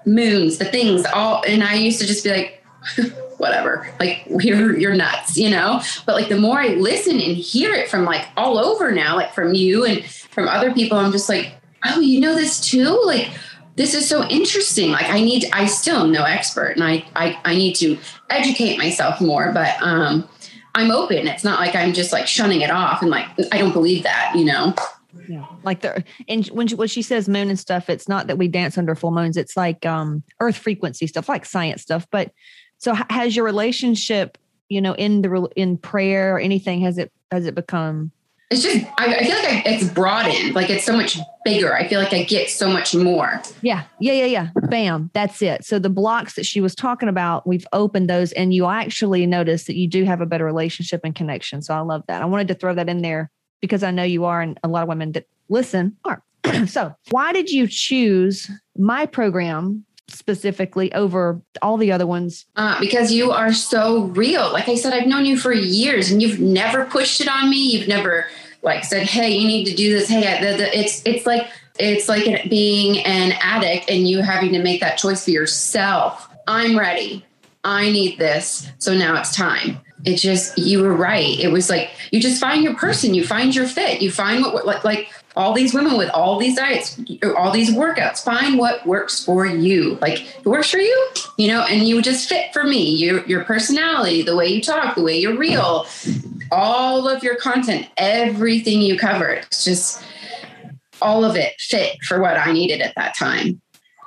moons, 0.05 0.57
the 0.57 0.65
things, 0.65 1.05
all. 1.13 1.43
And 1.47 1.63
I 1.63 1.75
used 1.75 1.99
to 1.99 2.07
just 2.07 2.23
be 2.23 2.31
like, 2.31 2.63
whatever, 3.37 3.89
like 3.99 4.23
you're 4.27 4.77
you're 4.77 4.95
nuts, 4.95 5.37
you 5.37 5.49
know. 5.49 5.81
But 6.05 6.15
like 6.15 6.29
the 6.29 6.39
more 6.39 6.59
I 6.59 6.69
listen 6.69 7.19
and 7.19 7.37
hear 7.37 7.73
it 7.73 7.89
from 7.89 8.05
like 8.05 8.27
all 8.37 8.57
over 8.57 8.91
now, 8.91 9.15
like 9.15 9.33
from 9.33 9.53
you 9.53 9.85
and 9.85 10.03
from 10.05 10.47
other 10.47 10.73
people, 10.73 10.97
I'm 10.97 11.11
just 11.11 11.29
like, 11.29 11.53
oh, 11.85 11.99
you 11.99 12.19
know 12.19 12.35
this 12.35 12.59
too, 12.59 13.01
like. 13.05 13.29
This 13.75 13.93
is 13.93 14.07
so 14.07 14.23
interesting. 14.25 14.91
Like 14.91 15.09
I 15.09 15.21
need, 15.21 15.45
I 15.51 15.65
still 15.65 16.01
am 16.01 16.11
no 16.11 16.23
expert, 16.23 16.75
and 16.75 16.83
I, 16.83 17.05
I, 17.15 17.39
I 17.45 17.55
need 17.55 17.75
to 17.77 17.97
educate 18.29 18.77
myself 18.77 19.19
more. 19.19 19.51
But 19.51 19.75
um, 19.81 20.27
I'm 20.75 20.91
open. 20.91 21.27
It's 21.27 21.43
not 21.43 21.59
like 21.59 21.75
I'm 21.75 21.93
just 21.93 22.13
like 22.13 22.27
shunning 22.27 22.61
it 22.61 22.69
off 22.69 23.01
and 23.01 23.09
like 23.11 23.27
I 23.51 23.57
don't 23.57 23.73
believe 23.73 24.03
that, 24.03 24.33
you 24.35 24.45
know 24.45 24.73
yeah 25.27 25.45
like 25.63 25.81
the 25.81 26.03
and 26.27 26.47
when 26.47 26.67
she, 26.67 26.75
when 26.75 26.87
she 26.87 27.01
says 27.01 27.29
moon 27.29 27.49
and 27.49 27.59
stuff 27.59 27.89
it's 27.89 28.07
not 28.07 28.27
that 28.27 28.37
we 28.37 28.47
dance 28.47 28.77
under 28.77 28.95
full 28.95 29.11
moons 29.11 29.37
it's 29.37 29.55
like 29.55 29.85
um 29.85 30.23
earth 30.39 30.57
frequency 30.57 31.07
stuff 31.07 31.29
like 31.29 31.45
science 31.45 31.81
stuff 31.81 32.07
but 32.11 32.31
so 32.77 32.93
has 33.09 33.35
your 33.35 33.45
relationship 33.45 34.37
you 34.69 34.81
know 34.81 34.93
in 34.95 35.21
the 35.21 35.49
in 35.55 35.77
prayer 35.77 36.35
or 36.35 36.39
anything 36.39 36.81
has 36.81 36.97
it 36.97 37.11
has 37.31 37.45
it 37.45 37.55
become 37.55 38.11
it's 38.53 38.63
just 38.63 38.85
I, 38.97 39.15
I 39.15 39.23
feel 39.23 39.35
like 39.35 39.45
I, 39.45 39.63
it's 39.65 39.89
broadened. 39.89 40.55
Like 40.55 40.69
it's 40.69 40.85
so 40.85 40.95
much 40.95 41.17
bigger. 41.43 41.75
I 41.75 41.87
feel 41.87 41.99
like 41.99 42.13
i 42.13 42.23
get 42.23 42.49
so 42.49 42.69
much 42.69 42.95
more. 42.95 43.41
Yeah. 43.61 43.83
Yeah 43.99 44.13
yeah 44.13 44.25
yeah. 44.25 44.47
Bam. 44.69 45.09
That's 45.13 45.41
it. 45.41 45.65
So 45.65 45.79
the 45.79 45.89
blocks 45.89 46.35
that 46.35 46.45
she 46.45 46.61
was 46.61 46.73
talking 46.75 47.09
about 47.09 47.45
we've 47.45 47.67
opened 47.73 48.09
those 48.09 48.31
and 48.33 48.53
you 48.53 48.65
actually 48.65 49.25
notice 49.25 49.65
that 49.65 49.75
you 49.75 49.87
do 49.87 50.05
have 50.05 50.21
a 50.21 50.25
better 50.25 50.45
relationship 50.45 51.01
and 51.03 51.13
connection. 51.13 51.61
So 51.61 51.73
i 51.73 51.79
love 51.79 52.03
that. 52.07 52.21
I 52.21 52.25
wanted 52.25 52.47
to 52.49 52.53
throw 52.53 52.73
that 52.75 52.87
in 52.87 53.01
there 53.01 53.29
because 53.63 53.81
I 53.81 53.91
know 53.91 54.03
you 54.03 54.25
are, 54.25 54.41
and 54.41 54.59
a 54.61 54.67
lot 54.67 54.83
of 54.83 54.89
women 54.89 55.13
that 55.13 55.25
listen 55.47 55.95
are. 56.03 56.21
so, 56.67 56.93
why 57.11 57.31
did 57.31 57.49
you 57.49 57.65
choose 57.65 58.51
my 58.77 59.05
program 59.05 59.85
specifically 60.09 60.93
over 60.93 61.41
all 61.61 61.77
the 61.77 61.89
other 61.89 62.05
ones? 62.05 62.45
Uh, 62.57 62.77
because 62.81 63.13
you 63.13 63.31
are 63.31 63.53
so 63.53 64.03
real. 64.07 64.51
Like 64.51 64.67
I 64.67 64.75
said, 64.75 64.91
I've 64.91 65.07
known 65.07 65.25
you 65.25 65.37
for 65.37 65.53
years, 65.53 66.11
and 66.11 66.21
you've 66.21 66.41
never 66.41 66.83
pushed 66.83 67.21
it 67.21 67.29
on 67.29 67.49
me. 67.49 67.71
You've 67.71 67.87
never 67.87 68.27
like 68.63 68.83
said, 68.83 69.03
"Hey, 69.03 69.31
you 69.31 69.47
need 69.47 69.65
to 69.65 69.75
do 69.75 69.93
this." 69.93 70.09
Hey, 70.09 70.39
the, 70.41 70.57
the, 70.57 70.77
it's 70.77 71.01
it's 71.05 71.25
like 71.25 71.47
it's 71.79 72.09
like 72.09 72.49
being 72.49 72.99
an 73.05 73.33
addict 73.41 73.89
and 73.89 74.07
you 74.07 74.21
having 74.21 74.51
to 74.53 74.61
make 74.61 74.79
that 74.81 74.97
choice 74.97 75.25
for 75.25 75.31
yourself. 75.31 76.29
I'm 76.47 76.77
ready. 76.77 77.25
I 77.63 77.91
need 77.91 78.17
this. 78.17 78.69
So 78.79 78.93
now 78.93 79.19
it's 79.19 79.35
time 79.35 79.79
it 80.05 80.17
just 80.17 80.57
you 80.57 80.81
were 80.81 80.93
right 80.93 81.39
it 81.39 81.51
was 81.51 81.69
like 81.69 81.91
you 82.11 82.19
just 82.19 82.39
find 82.39 82.63
your 82.63 82.75
person 82.75 83.13
you 83.13 83.25
find 83.25 83.55
your 83.55 83.67
fit 83.67 84.01
you 84.01 84.11
find 84.11 84.43
what 84.43 84.65
like, 84.65 84.83
like 84.83 85.09
all 85.35 85.53
these 85.53 85.73
women 85.73 85.97
with 85.97 86.09
all 86.11 86.37
these 86.39 86.55
diets 86.55 86.99
all 87.37 87.51
these 87.51 87.73
workouts 87.73 88.23
find 88.23 88.57
what 88.57 88.85
works 88.85 89.23
for 89.23 89.45
you 89.45 89.97
like 90.01 90.21
it 90.37 90.45
works 90.45 90.69
for 90.69 90.77
you 90.77 91.09
you 91.37 91.47
know 91.47 91.63
and 91.63 91.87
you 91.87 92.01
just 92.01 92.29
fit 92.29 92.51
for 92.53 92.63
me 92.63 92.95
your 92.95 93.25
your 93.25 93.43
personality 93.43 94.21
the 94.21 94.35
way 94.35 94.47
you 94.47 94.61
talk 94.61 94.95
the 94.95 95.01
way 95.01 95.17
you're 95.17 95.37
real 95.37 95.85
all 96.51 97.07
of 97.07 97.23
your 97.23 97.35
content 97.35 97.87
everything 97.97 98.81
you 98.81 98.97
covered 98.97 99.39
it's 99.39 99.63
just 99.63 100.03
all 101.01 101.25
of 101.25 101.35
it 101.35 101.53
fit 101.59 101.97
for 102.03 102.21
what 102.21 102.37
i 102.37 102.51
needed 102.51 102.81
at 102.81 102.93
that 102.95 103.15
time 103.15 103.59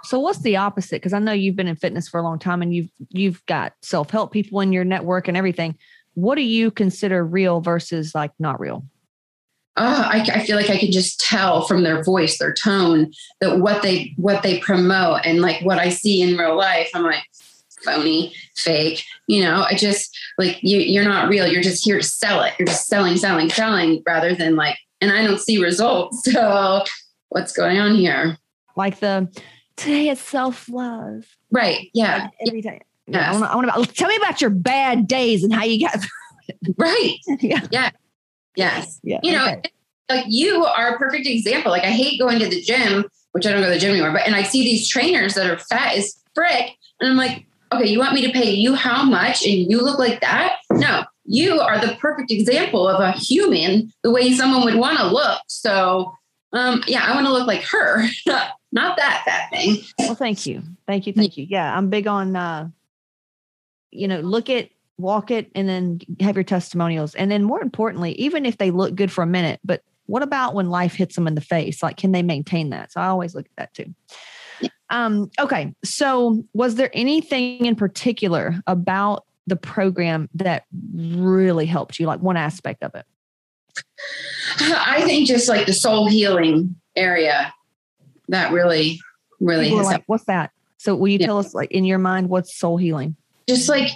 so 0.07 0.21
what's 0.21 0.39
the 0.39 0.57
opposite? 0.57 1.03
Because 1.03 1.13
I 1.13 1.19
know 1.19 1.33
you've 1.33 1.57
been 1.57 1.67
in 1.67 1.75
fitness 1.75 2.09
for 2.09 2.21
a 2.21 2.23
long 2.23 2.39
time 2.39 2.63
and 2.63 2.73
you've 2.73 2.91
you've 3.09 3.45
got 3.47 3.73
self-help 3.83 4.33
people 4.33 4.61
in 4.61 4.73
your 4.73 4.85
network 4.85 5.27
and 5.27 5.37
everything. 5.37 5.77
What 6.15 6.37
do 6.37 6.43
you 6.43 6.71
consider 6.71 7.27
real 7.27 7.61
versus 7.61 8.15
like 8.15 8.31
not 8.39 8.61
real? 8.61 8.85
Uh, 9.77 10.09
I, 10.11 10.21
I 10.35 10.47
feel 10.47 10.57
like 10.57 10.71
I 10.71 10.79
can 10.79 10.91
just 10.91 11.21
tell 11.21 11.67
from 11.67 11.83
their 11.83 12.03
voice, 12.03 12.39
their 12.39 12.55
tone, 12.55 13.13
that 13.41 13.59
what 13.59 13.83
they 13.83 14.15
what 14.17 14.43
they 14.43 14.59
promote 14.61 15.21
and 15.25 15.43
like 15.43 15.63
what 15.63 15.79
I 15.79 15.91
see 15.91 16.23
in 16.23 16.37
real 16.37 16.57
life. 16.57 16.91
I'm 16.95 17.03
like 17.03 17.23
phony, 17.85 18.35
fake. 18.57 19.05
You 19.27 19.43
know, 19.43 19.67
I 19.69 19.75
just 19.75 20.17
like 20.39 20.63
you. 20.63 20.79
You're 20.79 21.05
not 21.05 21.29
real. 21.29 21.47
You're 21.47 21.63
just 21.63 21.85
here 21.85 21.99
to 21.99 22.03
sell 22.03 22.43
it. 22.43 22.55
You're 22.59 22.67
just 22.67 22.87
selling, 22.87 23.17
selling, 23.17 23.51
selling, 23.51 24.03
rather 24.07 24.35
than 24.35 24.57
like. 24.57 24.79
And 25.03 25.13
I 25.13 25.27
don't 25.27 25.41
see 25.41 25.63
results. 25.63 26.23
So 26.33 26.85
what's 27.29 27.53
going 27.53 27.79
on 27.79 27.97
here? 27.97 28.39
Like 28.77 29.01
the 29.01 29.29
today 29.77 30.09
it's 30.09 30.23
self 30.23 30.69
love. 30.69 31.27
Right. 31.51 31.91
Yeah. 31.93 32.25
Like 32.25 32.49
every 32.49 32.63
day. 32.63 32.81
Yeah. 33.07 33.33
I 33.33 33.57
want 33.57 33.73
to 33.73 33.95
tell 33.95 34.09
me 34.09 34.17
about 34.17 34.41
your 34.41 34.51
bad 34.51 35.07
days 35.07 35.45
and 35.45 35.53
how 35.53 35.65
you 35.65 35.87
got 35.87 35.99
Right. 36.77 37.17
yeah. 37.41 37.67
Yeah. 37.71 37.91
Yes. 38.57 39.01
Yeah. 39.03 39.21
You 39.23 39.33
know, 39.33 39.47
okay. 39.47 39.71
like 40.09 40.25
you 40.29 40.65
are 40.65 40.95
a 40.95 40.99
perfect 40.99 41.27
example. 41.27 41.71
Like 41.71 41.85
I 41.85 41.91
hate 41.91 42.19
going 42.19 42.39
to 42.39 42.49
the 42.49 42.61
gym, 42.61 43.07
which 43.33 43.47
I 43.47 43.53
don't 43.53 43.61
go 43.61 43.69
to 43.69 43.75
the 43.75 43.79
gym 43.79 43.93
anymore, 43.93 44.13
but 44.13 44.27
and 44.27 44.35
I 44.35 44.43
see 44.43 44.65
these 44.65 44.89
trainers 44.89 45.35
that 45.35 45.49
are 45.49 45.59
fat 45.59 45.97
as 45.97 46.23
frick. 46.35 46.73
And 47.01 47.11
I'm 47.11 47.17
like, 47.17 47.47
okay, 47.73 47.87
you 47.87 47.99
want 47.99 48.15
me 48.15 48.27
to 48.27 48.33
pay 48.33 48.51
you 48.51 48.75
how 48.75 49.05
much 49.05 49.45
and 49.45 49.71
you 49.71 49.81
look 49.81 49.99
like 49.99 50.21
that? 50.21 50.57
No, 50.73 51.05
you 51.25 51.61
are 51.61 51.79
the 51.79 51.97
perfect 51.97 52.31
example 52.31 52.89
of 52.89 53.01
a 53.01 53.13
human, 53.13 53.93
the 54.03 54.11
way 54.11 54.33
someone 54.33 54.65
would 54.65 54.77
want 54.77 54.99
to 54.99 55.07
look. 55.07 55.43
So 55.49 56.15
um, 56.53 56.83
yeah, 56.87 57.05
I 57.05 57.15
want 57.15 57.27
to 57.27 57.33
look 57.33 57.47
like 57.47 57.63
her, 57.65 58.07
not 58.27 58.97
that 58.97 59.23
fat 59.25 59.51
thing. 59.51 59.79
Well, 59.99 60.15
thank 60.15 60.47
you. 60.47 60.63
Thank 60.87 61.07
you. 61.07 61.13
Thank 61.13 61.37
you. 61.37 61.47
Yeah, 61.49 61.77
I'm 61.77 61.91
big 61.91 62.07
on, 62.07 62.37
uh, 62.37 62.71
you 63.91 64.09
know, 64.09 64.21
look 64.21 64.49
at 64.49 64.71
walk 64.99 65.31
it 65.31 65.51
and 65.55 65.69
then 65.69 66.01
have 66.21 66.37
your 66.37 66.45
testimonials. 66.45 67.15
And 67.15 67.31
then 67.31 67.43
more 67.43 67.61
importantly, 67.61 68.13
even 68.13 68.47
if 68.47 68.59
they 68.59 68.71
look 68.71 68.95
good 68.95 69.13
for 69.13 69.23
a 69.23 69.27
minute, 69.27 69.61
but 69.65 69.83
what 70.07 70.23
about 70.23 70.55
when 70.55 70.71
life 70.71 70.95
hits 70.95 71.15
them 71.17 71.27
in 71.27 71.35
the 71.35 71.41
face? 71.41 71.83
Like, 71.83 71.97
can 71.97 72.13
they 72.13 72.23
maintain 72.23 72.71
that? 72.71 72.93
So 72.93 73.01
I 73.01 73.07
always 73.07 73.35
look 73.35 73.47
at 73.47 73.57
that 73.57 73.75
too. 73.75 73.95
Um, 74.89 75.31
okay. 75.39 75.75
So 75.85 76.45
was 76.55 76.77
there 76.77 76.91
anything 76.93 77.67
in 77.67 77.75
particular 77.75 78.55
about 78.67 79.25
the 79.47 79.57
program 79.57 80.29
that 80.35 80.65
really 80.95 81.67
helped 81.67 81.99
you, 81.99 82.07
like 82.07 82.21
one 82.21 82.37
aspect 82.37 82.83
of 82.83 82.95
it? 82.95 83.05
I 84.61 85.03
think 85.05 85.27
just 85.27 85.49
like 85.49 85.67
the 85.67 85.73
soul 85.73 86.09
healing 86.09 86.77
area 86.95 87.53
that 88.29 88.53
really, 88.53 89.01
really 89.41 89.71
like, 89.71 90.05
what's 90.07 90.25
that? 90.25 90.53
So 90.79 90.95
will 90.95 91.09
you 91.09 91.19
Yeah. 91.19 91.27
tell 91.27 91.39
us 91.39 91.53
like 91.53 91.71
in 91.73 91.85
your 91.85 91.99
mind 91.99 92.29
what's 92.29 92.57
soul 92.57 92.77
healing? 92.77 93.17
just 93.49 93.69
like 93.69 93.91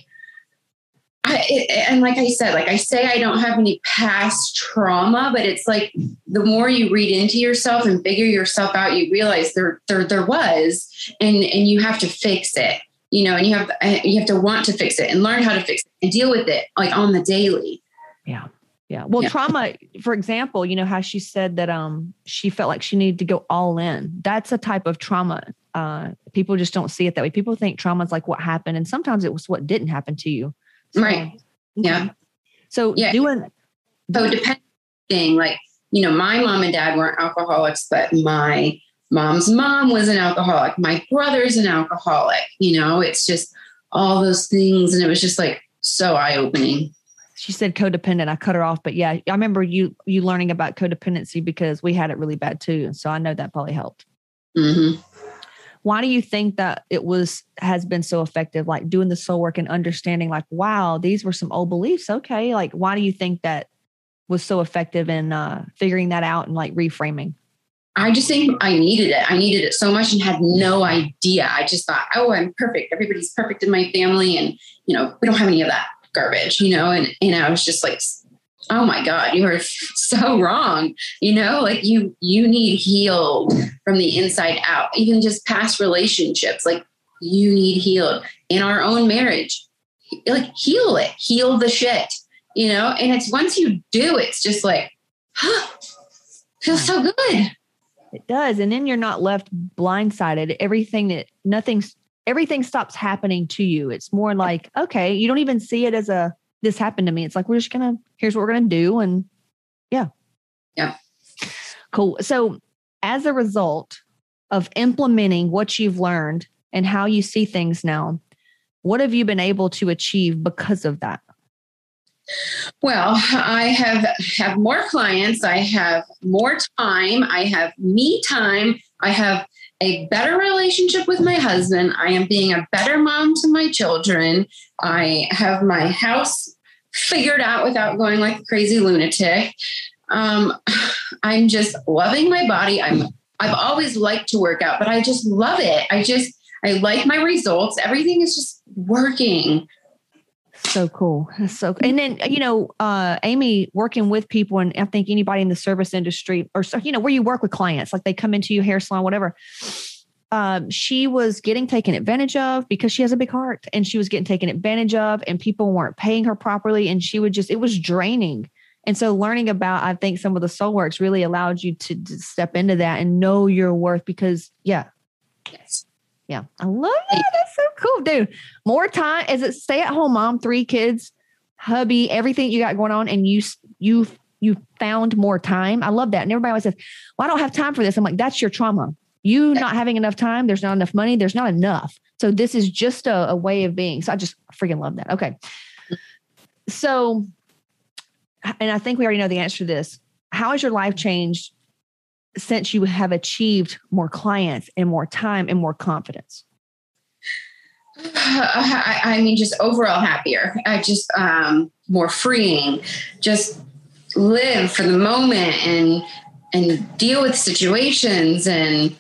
I, 1.30 1.66
and 1.88 2.00
like 2.00 2.18
I 2.18 2.28
said, 2.28 2.54
like 2.54 2.68
I 2.68 2.76
say, 2.76 3.06
I 3.06 3.18
don't 3.18 3.38
have 3.38 3.58
any 3.58 3.80
past 3.84 4.56
trauma, 4.56 5.30
but 5.34 5.44
it's 5.46 5.66
like 5.66 5.92
the 6.26 6.44
more 6.44 6.68
you 6.68 6.90
read 6.90 7.10
into 7.10 7.38
yourself 7.38 7.84
and 7.86 8.02
figure 8.02 8.24
yourself 8.26 8.74
out, 8.74 8.96
you 8.96 9.10
realize 9.12 9.54
there, 9.54 9.80
there, 9.88 10.04
there 10.04 10.26
was, 10.26 10.88
and 11.20 11.36
and 11.36 11.68
you 11.68 11.80
have 11.80 11.98
to 12.00 12.06
fix 12.06 12.56
it, 12.56 12.80
you 13.10 13.24
know, 13.24 13.36
and 13.36 13.46
you 13.46 13.54
have 13.54 13.70
uh, 13.82 13.98
you 14.04 14.18
have 14.18 14.28
to 14.28 14.40
want 14.40 14.64
to 14.66 14.72
fix 14.72 14.98
it 14.98 15.10
and 15.10 15.22
learn 15.22 15.42
how 15.42 15.54
to 15.54 15.62
fix 15.62 15.82
it 15.82 15.90
and 16.02 16.12
deal 16.12 16.30
with 16.30 16.48
it 16.48 16.66
like 16.76 16.96
on 16.96 17.12
the 17.12 17.22
daily. 17.22 17.82
Yeah. 18.26 18.48
Yeah. 18.88 19.04
Well, 19.06 19.22
Yeah. 19.22 19.28
trauma, 19.28 19.74
for 20.02 20.12
example, 20.12 20.66
you 20.66 20.74
know 20.74 20.84
how 20.84 21.00
she 21.00 21.20
said 21.20 21.56
that 21.56 21.70
um 21.70 22.12
she 22.26 22.50
felt 22.50 22.68
like 22.68 22.82
she 22.82 22.96
needed 22.96 23.18
to 23.20 23.24
go 23.24 23.46
all 23.48 23.78
in. 23.78 24.10
That's 24.22 24.50
a 24.52 24.58
type 24.58 24.86
of 24.86 24.98
trauma. 24.98 25.42
Uh 25.74 26.10
people 26.32 26.56
just 26.56 26.74
don't 26.74 26.90
see 26.90 27.06
it 27.06 27.14
that 27.14 27.22
way. 27.22 27.30
People 27.30 27.54
think 27.54 27.78
trauma 27.78 28.02
is 28.04 28.10
like 28.12 28.26
what 28.26 28.40
happened 28.40 28.76
and 28.76 28.88
sometimes 28.88 29.24
it 29.24 29.32
was 29.32 29.48
what 29.48 29.66
didn't 29.66 29.88
happen 29.88 30.16
to 30.16 30.30
you. 30.30 30.54
So, 30.94 31.02
Right. 31.02 31.40
Yeah. 31.76 32.10
So 32.68 32.94
Yeah. 32.96 33.12
doing 33.12 33.50
So 34.14 34.28
depending, 34.28 35.36
like, 35.36 35.58
you 35.92 36.02
know, 36.02 36.10
my 36.10 36.40
mom 36.40 36.62
and 36.62 36.72
dad 36.72 36.96
weren't 36.98 37.20
alcoholics, 37.20 37.86
but 37.88 38.12
my 38.12 38.78
mom's 39.10 39.48
mom 39.48 39.90
was 39.90 40.08
an 40.08 40.18
alcoholic. 40.18 40.78
My 40.78 41.04
brother's 41.10 41.56
an 41.56 41.66
alcoholic. 41.66 42.42
You 42.58 42.80
know, 42.80 43.00
it's 43.00 43.24
just 43.26 43.54
all 43.92 44.22
those 44.22 44.46
things. 44.48 44.94
And 44.94 45.02
it 45.02 45.06
was 45.08 45.20
just 45.20 45.38
like 45.38 45.62
so 45.80 46.14
eye 46.14 46.36
opening. 46.36 46.92
she 47.34 47.52
said 47.52 47.74
codependent. 47.74 48.28
I 48.28 48.36
cut 48.36 48.54
her 48.54 48.62
off, 48.62 48.82
but 48.82 48.94
yeah, 48.94 49.10
I 49.10 49.22
remember 49.28 49.62
you 49.62 49.94
you 50.06 50.22
learning 50.22 50.50
about 50.50 50.76
codependency 50.76 51.42
because 51.44 51.82
we 51.82 51.94
had 51.94 52.10
it 52.10 52.18
really 52.18 52.36
bad 52.36 52.60
too. 52.60 52.84
And 52.86 52.96
so 52.96 53.10
I 53.10 53.18
know 53.18 53.34
that 53.34 53.52
probably 53.52 53.72
helped. 53.72 54.06
hmm 54.56 54.92
why 55.82 56.00
do 56.00 56.06
you 56.06 56.20
think 56.20 56.56
that 56.56 56.84
it 56.90 57.04
was 57.04 57.42
has 57.58 57.84
been 57.84 58.02
so 58.02 58.22
effective 58.22 58.66
like 58.66 58.88
doing 58.88 59.08
the 59.08 59.16
soul 59.16 59.40
work 59.40 59.58
and 59.58 59.68
understanding 59.68 60.28
like 60.28 60.44
wow 60.50 60.98
these 60.98 61.24
were 61.24 61.32
some 61.32 61.50
old 61.52 61.68
beliefs 61.68 62.10
okay 62.10 62.54
like 62.54 62.72
why 62.72 62.94
do 62.94 63.00
you 63.00 63.12
think 63.12 63.42
that 63.42 63.68
was 64.28 64.42
so 64.42 64.60
effective 64.60 65.08
in 65.08 65.32
uh 65.32 65.64
figuring 65.76 66.10
that 66.10 66.22
out 66.22 66.46
and 66.46 66.54
like 66.54 66.74
reframing 66.74 67.34
I 67.96 68.12
just 68.12 68.28
think 68.28 68.56
I 68.62 68.78
needed 68.78 69.10
it. 69.10 69.30
I 69.30 69.36
needed 69.36 69.64
it 69.64 69.74
so 69.74 69.92
much 69.92 70.12
and 70.12 70.22
had 70.22 70.40
no 70.40 70.84
idea. 70.84 71.50
I 71.50 71.66
just 71.66 71.86
thought, 71.86 72.06
oh, 72.14 72.32
I'm 72.32 72.54
perfect. 72.56 72.92
Everybody's 72.92 73.32
perfect 73.32 73.64
in 73.64 73.70
my 73.70 73.90
family. 73.92 74.38
And, 74.38 74.54
you 74.86 74.96
know, 74.96 75.16
we 75.20 75.26
don't 75.26 75.36
have 75.36 75.48
any 75.48 75.60
of 75.60 75.68
that 75.68 75.88
garbage, 76.14 76.60
you 76.60 76.74
know? 76.74 76.90
And, 76.90 77.08
and 77.20 77.34
I 77.34 77.50
was 77.50 77.64
just 77.64 77.82
like, 77.82 78.00
oh 78.70 78.84
my 78.84 79.04
God, 79.04 79.34
you 79.34 79.44
are 79.46 79.58
so 79.94 80.40
wrong. 80.40 80.94
You 81.20 81.34
know, 81.34 81.60
like 81.60 81.84
you, 81.84 82.16
you 82.20 82.48
need 82.48 82.76
healed 82.76 83.52
from 83.84 83.98
the 83.98 84.16
inside 84.18 84.60
out, 84.66 84.88
even 84.96 85.20
just 85.20 85.46
past 85.46 85.80
relationships. 85.80 86.64
Like 86.64 86.84
you 87.20 87.52
need 87.52 87.80
healed 87.80 88.24
in 88.48 88.62
our 88.62 88.80
own 88.80 89.08
marriage. 89.08 89.66
Like 90.26 90.50
heal 90.56 90.96
it, 90.96 91.10
heal 91.18 91.58
the 91.58 91.68
shit, 91.68 92.12
you 92.56 92.68
know? 92.68 92.88
And 92.98 93.12
it's 93.12 93.30
once 93.30 93.58
you 93.58 93.80
do, 93.92 94.16
it's 94.16 94.42
just 94.42 94.64
like, 94.64 94.90
huh, 95.36 95.66
feels 96.62 96.82
so 96.82 97.02
good. 97.02 97.50
it 98.12 98.26
does 98.26 98.58
and 98.58 98.70
then 98.70 98.86
you're 98.86 98.96
not 98.96 99.22
left 99.22 99.48
blindsided 99.76 100.56
everything 100.60 101.08
that 101.08 101.26
nothing's 101.44 101.96
everything 102.26 102.62
stops 102.62 102.94
happening 102.94 103.46
to 103.46 103.62
you 103.62 103.90
it's 103.90 104.12
more 104.12 104.34
like 104.34 104.68
okay 104.76 105.14
you 105.14 105.26
don't 105.26 105.38
even 105.38 105.60
see 105.60 105.86
it 105.86 105.94
as 105.94 106.08
a 106.08 106.34
this 106.62 106.78
happened 106.78 107.06
to 107.06 107.12
me 107.12 107.24
it's 107.24 107.36
like 107.36 107.48
we're 107.48 107.56
just 107.58 107.72
gonna 107.72 107.94
here's 108.16 108.34
what 108.36 108.42
we're 108.42 108.52
gonna 108.52 108.66
do 108.68 109.00
and 109.00 109.24
yeah 109.90 110.06
Yeah. 110.76 110.96
cool 111.92 112.16
so 112.20 112.58
as 113.02 113.26
a 113.26 113.32
result 113.32 114.00
of 114.50 114.68
implementing 114.76 115.50
what 115.50 115.78
you've 115.78 116.00
learned 116.00 116.46
and 116.72 116.86
how 116.86 117.06
you 117.06 117.22
see 117.22 117.44
things 117.44 117.84
now 117.84 118.20
what 118.82 119.00
have 119.00 119.14
you 119.14 119.24
been 119.24 119.40
able 119.40 119.70
to 119.70 119.88
achieve 119.88 120.42
because 120.42 120.84
of 120.84 121.00
that 121.00 121.20
Well, 122.82 123.14
I 123.34 123.64
have 123.76 124.06
have 124.38 124.56
more 124.56 124.84
clients. 124.88 125.42
I 125.42 125.58
have 125.58 126.04
more 126.22 126.58
time. 126.78 127.24
I 127.24 127.44
have 127.44 127.72
me 127.76 128.22
time. 128.28 128.78
I 129.02 129.10
have 129.10 129.46
a 129.80 130.06
better 130.08 130.36
relationship 130.36 131.06
with 131.08 131.20
my 131.20 131.34
husband. 131.34 131.94
I 131.96 132.12
am 132.12 132.26
being 132.26 132.52
a 132.52 132.66
better 132.72 132.98
mom 132.98 133.34
to 133.36 133.48
my 133.48 133.70
children. 133.70 134.46
I 134.80 135.26
have 135.30 135.62
my 135.62 135.88
house 135.88 136.54
figured 136.92 137.40
out 137.40 137.64
without 137.64 137.96
going 137.96 138.20
like 138.20 138.40
a 138.40 138.44
crazy 138.44 138.80
lunatic. 138.80 139.54
Um, 140.10 140.52
I'm 141.22 141.48
just 141.48 141.76
loving 141.86 142.28
my 142.28 142.46
body. 142.46 142.82
I'm 142.82 143.04
I've 143.38 143.54
always 143.54 143.96
liked 143.96 144.28
to 144.30 144.38
work 144.38 144.60
out, 144.60 144.78
but 144.78 144.88
I 144.88 145.00
just 145.00 145.24
love 145.24 145.60
it. 145.60 145.86
I 145.90 146.02
just 146.02 146.34
I 146.64 146.72
like 146.72 147.06
my 147.06 147.16
results. 147.16 147.78
Everything 147.82 148.20
is 148.20 148.34
just 148.34 148.62
working. 148.76 149.66
So 150.64 150.88
cool. 150.88 151.28
So 151.48 151.74
and 151.82 151.98
then 151.98 152.18
you 152.28 152.38
know 152.38 152.68
uh 152.80 153.18
amy 153.22 153.70
working 153.72 154.08
with 154.08 154.28
people 154.28 154.58
and 154.58 154.72
i 154.76 154.84
think 154.84 155.08
anybody 155.08 155.42
in 155.42 155.48
the 155.48 155.56
service 155.56 155.94
industry 155.94 156.48
or 156.54 156.62
so 156.62 156.78
you 156.78 156.92
know 156.92 157.00
where 157.00 157.12
you 157.12 157.22
work 157.22 157.42
with 157.42 157.50
clients 157.50 157.92
like 157.92 158.04
they 158.04 158.14
come 158.14 158.34
into 158.34 158.54
your 158.54 158.64
hair 158.64 158.80
salon 158.80 159.02
whatever 159.02 159.34
um 160.32 160.70
she 160.70 161.06
was 161.06 161.40
getting 161.40 161.66
taken 161.66 161.94
advantage 161.94 162.36
of 162.36 162.68
because 162.68 162.92
she 162.92 163.02
has 163.02 163.12
a 163.12 163.16
big 163.16 163.30
heart 163.30 163.66
and 163.72 163.86
she 163.86 163.98
was 163.98 164.08
getting 164.08 164.24
taken 164.24 164.48
advantage 164.48 164.94
of 164.94 165.22
and 165.26 165.40
people 165.40 165.72
weren't 165.72 165.96
paying 165.96 166.24
her 166.24 166.34
properly 166.34 166.88
and 166.88 167.02
she 167.02 167.18
would 167.18 167.32
just 167.32 167.50
it 167.50 167.60
was 167.60 167.78
draining. 167.78 168.48
And 168.84 168.96
so 168.96 169.14
learning 169.14 169.48
about 169.48 169.82
i 169.82 169.94
think 169.94 170.18
some 170.18 170.36
of 170.36 170.42
the 170.42 170.48
soul 170.48 170.72
works 170.72 171.00
really 171.00 171.22
allowed 171.22 171.62
you 171.62 171.74
to, 171.74 172.04
to 172.04 172.18
step 172.18 172.56
into 172.56 172.76
that 172.76 173.00
and 173.00 173.20
know 173.20 173.46
your 173.46 173.74
worth 173.74 174.04
because 174.04 174.50
yeah. 174.62 174.84
Yes. 175.52 175.84
Yeah, 176.30 176.44
I 176.60 176.66
love 176.66 176.92
that. 177.10 177.24
That's 177.32 177.56
so 177.56 177.62
cool, 177.76 178.04
dude. 178.04 178.28
More 178.64 178.86
time 178.86 179.24
as 179.28 179.42
a 179.42 179.52
stay-at-home 179.52 180.12
mom, 180.12 180.38
three 180.38 180.64
kids, 180.64 181.10
hubby, 181.56 182.08
everything 182.08 182.52
you 182.52 182.60
got 182.60 182.76
going 182.76 182.92
on, 182.92 183.08
and 183.08 183.26
you 183.26 183.42
you 183.80 184.06
you 184.38 184.56
found 184.78 185.16
more 185.16 185.40
time. 185.40 185.82
I 185.82 185.88
love 185.88 186.12
that. 186.12 186.22
And 186.22 186.30
everybody 186.30 186.50
always 186.50 186.62
says, 186.62 186.76
"Well, 187.18 187.26
I 187.26 187.28
don't 187.28 187.40
have 187.40 187.50
time 187.50 187.74
for 187.74 187.82
this." 187.82 187.96
I'm 187.96 188.04
like, 188.04 188.16
"That's 188.16 188.40
your 188.40 188.48
trauma. 188.48 188.94
You 189.24 189.54
not 189.54 189.74
having 189.74 189.96
enough 189.96 190.14
time. 190.14 190.46
There's 190.46 190.62
not 190.62 190.74
enough 190.74 190.94
money. 190.94 191.16
There's 191.16 191.34
not 191.34 191.48
enough. 191.48 191.98
So 192.20 192.30
this 192.30 192.54
is 192.54 192.70
just 192.70 193.08
a, 193.08 193.30
a 193.30 193.34
way 193.34 193.64
of 193.64 193.74
being." 193.74 194.00
So 194.00 194.12
I 194.12 194.16
just 194.16 194.36
freaking 194.54 194.78
love 194.78 194.94
that. 194.96 195.10
Okay, 195.10 195.36
so, 196.68 197.26
and 198.60 198.70
I 198.70 198.78
think 198.78 199.00
we 199.00 199.04
already 199.04 199.18
know 199.18 199.26
the 199.26 199.38
answer 199.38 199.58
to 199.58 199.64
this. 199.64 199.98
How 200.30 200.52
has 200.52 200.62
your 200.62 200.70
life 200.70 200.94
changed 200.94 201.52
since 202.36 202.72
you 202.72 202.84
have 202.84 203.12
achieved 203.12 203.78
more 203.90 204.08
clients 204.08 204.70
and 204.76 204.88
more 204.88 205.06
time 205.06 205.48
and 205.48 205.58
more 205.58 205.74
confidence? 205.74 206.44
I, 208.14 209.00
I 209.04 209.22
mean, 209.22 209.36
just 209.36 209.54
overall 209.60 210.00
happier. 210.00 210.54
I 210.66 210.80
just 210.80 211.10
um, 211.16 211.70
more 211.88 212.08
freeing. 212.08 212.80
Just 213.20 213.60
live 214.16 214.72
for 214.72 214.82
the 214.82 214.98
moment 214.98 215.66
and 215.66 216.02
and 216.52 216.98
deal 216.98 217.22
with 217.22 217.36
situations 217.36 218.48
and 218.48 218.96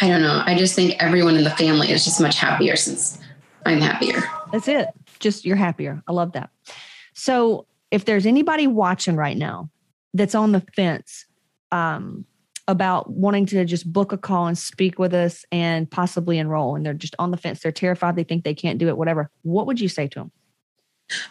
I 0.00 0.08
don't 0.08 0.20
know. 0.20 0.42
I 0.44 0.56
just 0.56 0.74
think 0.74 0.94
everyone 1.02 1.36
in 1.36 1.44
the 1.44 1.50
family 1.50 1.90
is 1.90 2.04
just 2.04 2.20
much 2.20 2.38
happier 2.38 2.76
since 2.76 3.18
I'm 3.64 3.80
happier. 3.80 4.22
That's 4.52 4.68
it. 4.68 4.88
Just 5.18 5.44
you're 5.44 5.56
happier. 5.56 6.02
I 6.06 6.12
love 6.12 6.32
that. 6.32 6.50
So 7.14 7.66
if 7.90 8.04
there's 8.04 8.26
anybody 8.26 8.66
watching 8.66 9.16
right 9.16 9.36
now 9.36 9.70
that's 10.14 10.34
on 10.34 10.52
the 10.52 10.60
fence 10.74 11.24
um, 11.72 12.24
about 12.68 13.10
wanting 13.10 13.46
to 13.46 13.64
just 13.64 13.90
book 13.92 14.12
a 14.12 14.18
call 14.18 14.46
and 14.46 14.58
speak 14.58 14.98
with 14.98 15.14
us 15.14 15.44
and 15.52 15.90
possibly 15.90 16.38
enroll, 16.38 16.76
and 16.76 16.84
they're 16.84 16.94
just 16.94 17.14
on 17.18 17.30
the 17.30 17.36
fence, 17.36 17.60
they're 17.60 17.72
terrified, 17.72 18.16
they 18.16 18.24
think 18.24 18.44
they 18.44 18.54
can't 18.54 18.78
do 18.78 18.88
it, 18.88 18.96
whatever. 18.96 19.30
What 19.42 19.66
would 19.66 19.80
you 19.80 19.88
say 19.88 20.08
to 20.08 20.18
them? 20.20 20.32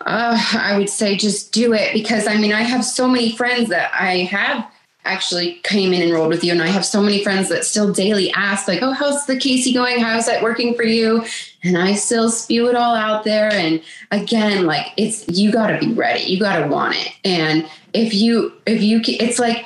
Uh, 0.01 0.42
I 0.54 0.77
would 0.77 0.89
say 0.89 1.18
just 1.18 1.51
do 1.51 1.74
it 1.74 1.94
because 1.94 2.27
I 2.27 2.38
mean, 2.38 2.54
I 2.54 2.62
have 2.62 2.86
so 2.86 3.08
many 3.08 3.36
friends 3.36 3.70
that 3.70 3.92
I 3.94 4.20
have 4.20 4.72
actually 5.06 5.56
came 5.64 5.94
in 5.94 6.02
and 6.02 6.10
enrolled 6.12 6.30
with 6.30 6.44
you. 6.44 6.52
And 6.52 6.62
I 6.62 6.68
have 6.68 6.86
so 6.86 7.02
many 7.02 7.24
friends 7.24 7.50
that 7.50 7.64
still 7.64 7.94
daily 7.94 8.32
ask, 8.32 8.68
like, 8.68 8.82
oh, 8.82 8.92
how's 8.92 9.26
the 9.26 9.38
Casey 9.38 9.74
going? 9.74 10.00
How's 10.00 10.26
that 10.26 10.44
working 10.44 10.76
for 10.76 10.84
you? 10.84 11.24
And 11.64 11.78
I 11.78 11.94
still 11.94 12.30
spew 12.30 12.68
it 12.70 12.76
all 12.76 12.96
out 12.96 13.24
there. 13.24 13.52
And 13.52 13.82
again, 14.12 14.66
like 14.66 14.88
it's, 14.98 15.28
you 15.28 15.52
got 15.52 15.68
to 15.68 15.80
be 15.80 15.94
ready. 15.94 16.24
You 16.24 16.40
got 16.40 16.60
to 16.60 16.68
want 16.68 16.96
it. 16.96 17.12
And 17.24 17.70
if 17.94 18.14
you, 18.14 18.52
if 18.68 18.82
you, 18.82 19.02
it's 19.06 19.40
like 19.40 19.66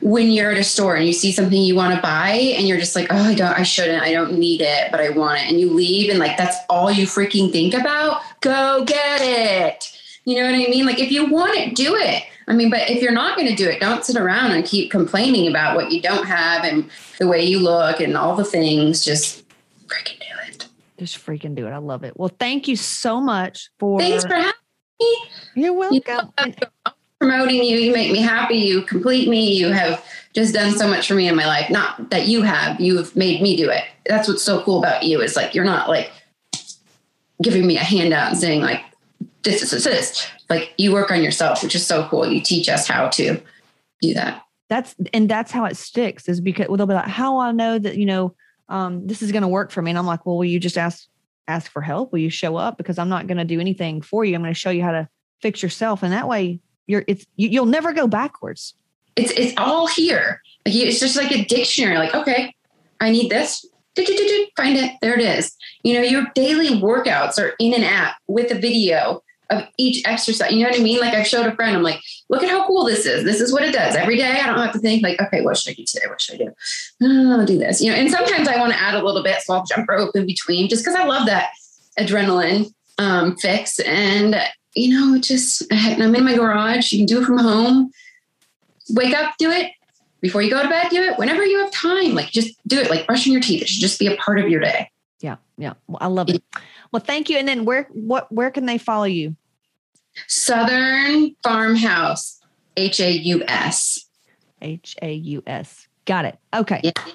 when 0.00 0.30
you're 0.30 0.50
at 0.50 0.58
a 0.58 0.64
store 0.64 0.96
and 0.96 1.06
you 1.06 1.12
see 1.12 1.32
something 1.32 1.60
you 1.60 1.74
want 1.74 1.94
to 1.94 2.02
buy 2.02 2.30
and 2.30 2.68
you're 2.68 2.78
just 2.78 2.94
like, 2.94 3.08
oh, 3.10 3.16
I 3.16 3.34
don't, 3.34 3.58
I 3.58 3.62
shouldn't, 3.62 4.02
I 4.02 4.12
don't 4.12 4.38
need 4.38 4.60
it, 4.60 4.90
but 4.90 5.00
I 5.00 5.08
want 5.10 5.40
it. 5.40 5.48
And 5.48 5.58
you 5.58 5.72
leave 5.72 6.10
and 6.10 6.18
like, 6.18 6.36
that's 6.36 6.58
all 6.68 6.90
you 6.90 7.06
freaking 7.06 7.50
think 7.50 7.74
about. 7.74 8.20
go 8.40 8.84
get 8.84 9.20
it. 9.22 9.96
You 10.24 10.36
know 10.36 10.44
what 10.44 10.54
I 10.54 10.70
mean? 10.70 10.86
Like 10.86 10.98
if 10.98 11.10
you 11.10 11.26
want 11.30 11.56
it, 11.56 11.74
do 11.74 11.96
it. 11.96 12.24
I 12.50 12.52
mean, 12.52 12.68
but 12.68 12.90
if 12.90 13.00
you're 13.00 13.12
not 13.12 13.36
going 13.36 13.46
to 13.46 13.54
do 13.54 13.68
it, 13.68 13.78
don't 13.78 14.04
sit 14.04 14.16
around 14.16 14.50
and 14.50 14.64
keep 14.64 14.90
complaining 14.90 15.46
about 15.46 15.76
what 15.76 15.92
you 15.92 16.02
don't 16.02 16.26
have 16.26 16.64
and 16.64 16.90
the 17.20 17.28
way 17.28 17.44
you 17.44 17.60
look 17.60 18.00
and 18.00 18.16
all 18.16 18.34
the 18.34 18.44
things. 18.44 19.04
Just 19.04 19.48
freaking 19.86 20.18
do 20.18 20.48
it. 20.48 20.66
Just 20.98 21.24
freaking 21.24 21.54
do 21.54 21.68
it. 21.68 21.70
I 21.70 21.76
love 21.76 22.02
it. 22.02 22.18
Well, 22.18 22.32
thank 22.40 22.66
you 22.66 22.74
so 22.74 23.20
much 23.20 23.70
for. 23.78 24.00
Thanks 24.00 24.24
for 24.24 24.34
having 24.34 24.52
me. 25.00 25.16
You're 25.54 25.74
welcome. 25.74 26.32
You 26.44 26.46
know, 26.46 26.92
promoting 27.20 27.62
you. 27.62 27.78
You 27.78 27.92
make 27.92 28.10
me 28.10 28.18
happy. 28.18 28.56
You 28.56 28.82
complete 28.82 29.28
me. 29.28 29.54
You 29.54 29.68
have 29.68 30.04
just 30.34 30.52
done 30.52 30.72
so 30.72 30.88
much 30.88 31.06
for 31.06 31.14
me 31.14 31.28
in 31.28 31.36
my 31.36 31.46
life. 31.46 31.70
Not 31.70 32.10
that 32.10 32.26
you 32.26 32.42
have. 32.42 32.80
You've 32.80 33.14
made 33.14 33.40
me 33.42 33.54
do 33.54 33.70
it. 33.70 33.84
That's 34.06 34.26
what's 34.26 34.42
so 34.42 34.60
cool 34.64 34.80
about 34.80 35.04
you. 35.04 35.20
Is 35.20 35.36
like 35.36 35.54
you're 35.54 35.64
not 35.64 35.88
like 35.88 36.10
giving 37.40 37.64
me 37.64 37.76
a 37.76 37.84
handout 37.84 38.30
and 38.30 38.38
saying 38.38 38.60
like 38.60 38.82
this, 39.42 39.62
is 39.62 39.70
this, 39.70 39.84
this. 39.84 40.26
Like 40.50 40.74
you 40.76 40.92
work 40.92 41.12
on 41.12 41.22
yourself, 41.22 41.62
which 41.62 41.76
is 41.76 41.86
so 41.86 42.06
cool. 42.08 42.26
You 42.26 42.40
teach 42.40 42.68
us 42.68 42.88
how 42.88 43.08
to 43.10 43.40
do 44.02 44.14
that. 44.14 44.42
That's 44.68 44.94
and 45.14 45.28
that's 45.28 45.52
how 45.52 45.64
it 45.64 45.76
sticks. 45.76 46.28
Is 46.28 46.40
because 46.40 46.68
well, 46.68 46.76
they'll 46.76 46.86
be 46.86 46.94
like, 46.94 47.06
"How 47.06 47.38
I 47.38 47.52
know 47.52 47.78
that 47.78 47.96
you 47.96 48.06
know 48.06 48.34
um, 48.68 49.06
this 49.06 49.22
is 49.22 49.32
going 49.32 49.42
to 49.42 49.48
work 49.48 49.70
for 49.70 49.80
me?" 49.80 49.90
And 49.90 49.98
I'm 49.98 50.06
like, 50.06 50.26
"Well, 50.26 50.36
will 50.36 50.44
you 50.44 50.60
just 50.60 50.76
ask 50.76 51.08
ask 51.48 51.70
for 51.70 51.82
help? 51.82 52.12
Will 52.12 52.18
you 52.18 52.30
show 52.30 52.56
up? 52.56 52.76
Because 52.76 52.98
I'm 52.98 53.08
not 53.08 53.26
going 53.26 53.38
to 53.38 53.44
do 53.44 53.60
anything 53.60 54.02
for 54.02 54.24
you. 54.24 54.34
I'm 54.34 54.42
going 54.42 54.52
to 54.52 54.58
show 54.58 54.70
you 54.70 54.82
how 54.82 54.92
to 54.92 55.08
fix 55.40 55.62
yourself, 55.62 56.02
and 56.02 56.12
that 56.12 56.28
way 56.28 56.60
you're 56.86 57.04
it's 57.06 57.26
you, 57.36 57.48
you'll 57.48 57.66
never 57.66 57.92
go 57.92 58.08
backwards. 58.08 58.74
It's 59.16 59.30
it's 59.32 59.54
all 59.56 59.86
here. 59.86 60.42
Like 60.66 60.74
you, 60.74 60.86
it's 60.86 61.00
just 61.00 61.16
like 61.16 61.30
a 61.30 61.44
dictionary. 61.44 61.96
Like 61.96 62.14
okay, 62.14 62.54
I 63.00 63.10
need 63.10 63.30
this. 63.30 63.64
Find 64.56 64.76
it. 64.76 64.94
There 65.02 65.14
it 65.14 65.20
is. 65.20 65.54
You 65.82 65.94
know, 65.94 66.02
your 66.02 66.26
daily 66.34 66.80
workouts 66.80 67.38
are 67.38 67.54
in 67.58 67.74
an 67.74 67.82
app 67.82 68.16
with 68.28 68.50
a 68.50 68.58
video 68.58 69.22
of 69.50 69.64
each 69.76 70.06
exercise. 70.06 70.52
You 70.52 70.62
know 70.62 70.70
what 70.70 70.80
I 70.80 70.82
mean? 70.82 71.00
Like 71.00 71.14
I've 71.14 71.26
showed 71.26 71.46
a 71.46 71.54
friend, 71.54 71.76
I'm 71.76 71.82
like, 71.82 72.00
look 72.28 72.42
at 72.42 72.48
how 72.48 72.66
cool 72.66 72.84
this 72.84 73.04
is. 73.04 73.24
This 73.24 73.40
is 73.40 73.52
what 73.52 73.62
it 73.62 73.72
does 73.72 73.96
every 73.96 74.16
day. 74.16 74.40
I 74.40 74.46
don't 74.46 74.58
have 74.58 74.72
to 74.72 74.78
think 74.78 75.02
like, 75.02 75.20
okay, 75.20 75.42
what 75.42 75.56
should 75.56 75.72
I 75.72 75.74
do 75.74 75.84
today? 75.84 76.06
What 76.08 76.20
should 76.20 76.36
I 76.36 76.44
do? 76.44 76.52
Oh, 77.02 77.40
I'll 77.40 77.46
do 77.46 77.58
this. 77.58 77.80
You 77.80 77.90
know, 77.90 77.96
and 77.96 78.10
sometimes 78.10 78.48
I 78.48 78.58
want 78.58 78.72
to 78.72 78.80
add 78.80 78.94
a 78.94 79.04
little 79.04 79.22
bit, 79.22 79.42
so 79.42 79.54
I'll 79.54 79.64
jump 79.64 79.88
rope 79.88 80.14
in 80.14 80.26
between 80.26 80.68
just 80.68 80.84
because 80.84 80.98
I 80.98 81.04
love 81.04 81.26
that 81.26 81.50
adrenaline 81.98 82.72
um, 82.98 83.36
fix. 83.36 83.80
And 83.80 84.36
you 84.74 84.98
know, 84.98 85.18
just 85.18 85.64
I'm 85.72 86.14
in 86.14 86.24
my 86.24 86.34
garage. 86.34 86.92
You 86.92 87.00
can 87.00 87.06
do 87.06 87.20
it 87.20 87.24
from 87.24 87.38
home. 87.38 87.90
Wake 88.90 89.14
up, 89.14 89.34
do 89.38 89.50
it. 89.50 89.72
Before 90.20 90.42
you 90.42 90.50
go 90.50 90.62
to 90.62 90.68
bed, 90.68 90.88
do 90.90 91.02
it. 91.02 91.18
Whenever 91.18 91.44
you 91.44 91.58
have 91.60 91.72
time, 91.72 92.14
like 92.14 92.30
just 92.30 92.54
do 92.66 92.78
it. 92.78 92.90
Like 92.90 93.06
brushing 93.06 93.32
your 93.32 93.42
teeth. 93.42 93.62
It 93.62 93.68
should 93.68 93.80
just 93.80 93.98
be 93.98 94.06
a 94.06 94.16
part 94.16 94.38
of 94.38 94.48
your 94.48 94.60
day. 94.60 94.90
Yeah, 95.20 95.36
yeah. 95.58 95.74
Well, 95.86 95.98
I 96.00 96.06
love 96.06 96.28
it. 96.30 96.42
Well, 96.92 97.02
thank 97.04 97.30
you. 97.30 97.38
And 97.38 97.48
then 97.48 97.64
where 97.64 97.88
what 97.92 98.30
where 98.32 98.50
can 98.50 98.66
they 98.66 98.78
follow 98.78 99.04
you? 99.04 99.36
Southern 100.26 101.34
Farmhaus, 101.44 102.40
H 102.76 103.00
A 103.00 103.10
U 103.10 103.42
S. 103.46 104.06
H 104.62 104.96
A 105.02 105.12
U 105.12 105.42
S. 105.46 105.88
Got 106.04 106.24
it. 106.24 106.38
Okay. 106.54 106.80
Yeah. 106.82 106.92
All 106.96 107.12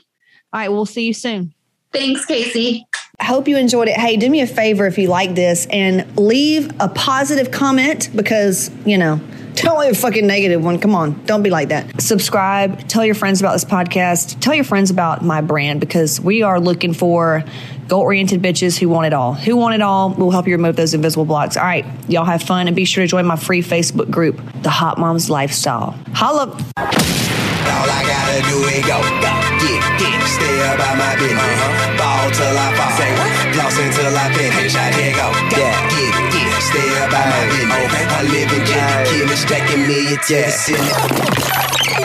right. 0.54 0.70
We'll 0.70 0.86
see 0.86 1.06
you 1.06 1.14
soon. 1.14 1.54
Thanks, 1.92 2.26
Casey. 2.26 2.86
I 3.20 3.24
hope 3.24 3.48
you 3.48 3.58
enjoyed 3.58 3.88
it. 3.88 3.96
Hey, 3.96 4.18
do 4.18 4.30
me 4.30 4.42
a 4.42 4.48
favor 4.48 4.86
if 4.86 4.98
you 4.98 5.08
like 5.08 5.36
this 5.36 5.68
and 5.68 6.18
leave 6.18 6.70
a 6.82 6.90
positive 6.90 7.52
comment 7.52 8.10
because, 8.14 8.70
you 8.86 8.98
know, 8.98 9.22
don't 9.56 9.80
leave 9.80 9.94
a 9.94 9.96
fucking 9.96 10.28
negative 10.28 10.62
one. 10.62 10.80
Come 10.80 10.94
on. 10.94 11.24
Don't 11.26 11.42
be 11.42 11.50
like 11.50 11.70
that. 11.70 12.02
Subscribe. 12.02 12.88
Tell 12.90 13.06
your 13.06 13.16
friends 13.16 13.40
about 13.40 13.54
this 13.54 13.64
podcast. 13.64 14.40
Tell 14.42 14.54
your 14.54 14.66
friends 14.66 14.92
about 14.92 15.24
my 15.24 15.40
brand 15.40 15.80
because 15.80 16.20
we 16.20 16.42
are 16.42 16.60
looking 16.60 16.94
for 16.94 17.44
goal 17.88 18.02
oriented 18.02 18.42
bitches 18.42 18.78
who 18.78 18.90
want 18.90 19.08
it 19.08 19.14
all. 19.14 19.34
Who 19.34 19.56
want 19.56 19.76
it 19.76 19.82
all 19.82 20.12
will 20.12 20.32
help 20.32 20.48
you 20.48 20.56
remove 20.56 20.76
those 20.76 20.94
invisible 20.94 21.26
blocks. 21.26 21.58
All 21.58 21.64
right. 21.64 21.86
Y'all 22.10 22.26
have 22.26 22.42
fun 22.44 22.68
and 22.68 22.76
be 22.76 22.86
sure 22.86 23.04
to 23.04 23.08
join 23.08 23.26
my 23.26 23.36
free 23.36 23.62
Facebook 23.62 24.10
group, 24.10 24.42
The 24.62 24.70
Hot 24.70 24.98
Moms 24.98 25.30
Lifestyle. 25.30 25.96
Holla. 26.14 26.48
All 26.48 27.90
I 27.90 28.02
gotta 28.06 28.42
do 28.50 28.58
is 28.70 28.86
go, 28.86 29.02
go, 29.22 29.34
get, 29.62 29.82
get, 29.98 30.22
stay 30.30 30.58
about 30.74 30.98
my 30.98 31.16
business. 31.18 31.42
Uh-huh. 31.42 31.98
Ball 31.98 32.30
till 32.32 32.58
I 32.58 32.68
fall. 32.78 32.94
Say 32.98 33.12
what? 33.18 33.32
Floss 33.54 33.78
until 33.78 34.14
I 34.14 34.26
finish. 34.34 34.76
I 34.76 34.94
here 34.94 35.14
go, 35.18 35.28
go, 35.50 35.58
yeah. 35.58 35.90
get, 35.90 36.14
get, 36.30 36.62
stay 36.62 36.90
about 37.06 37.26
my 37.26 37.42
business. 37.50 37.86
Okay. 37.86 38.06
I 38.06 38.22
live 38.24 38.52
in 38.54 38.64
Jenny, 38.66 39.10
killing, 39.10 39.38
stacking 39.38 39.84
million 39.88 40.20
to 40.22 40.36
the 40.36 40.52
ceiling. 40.54 42.05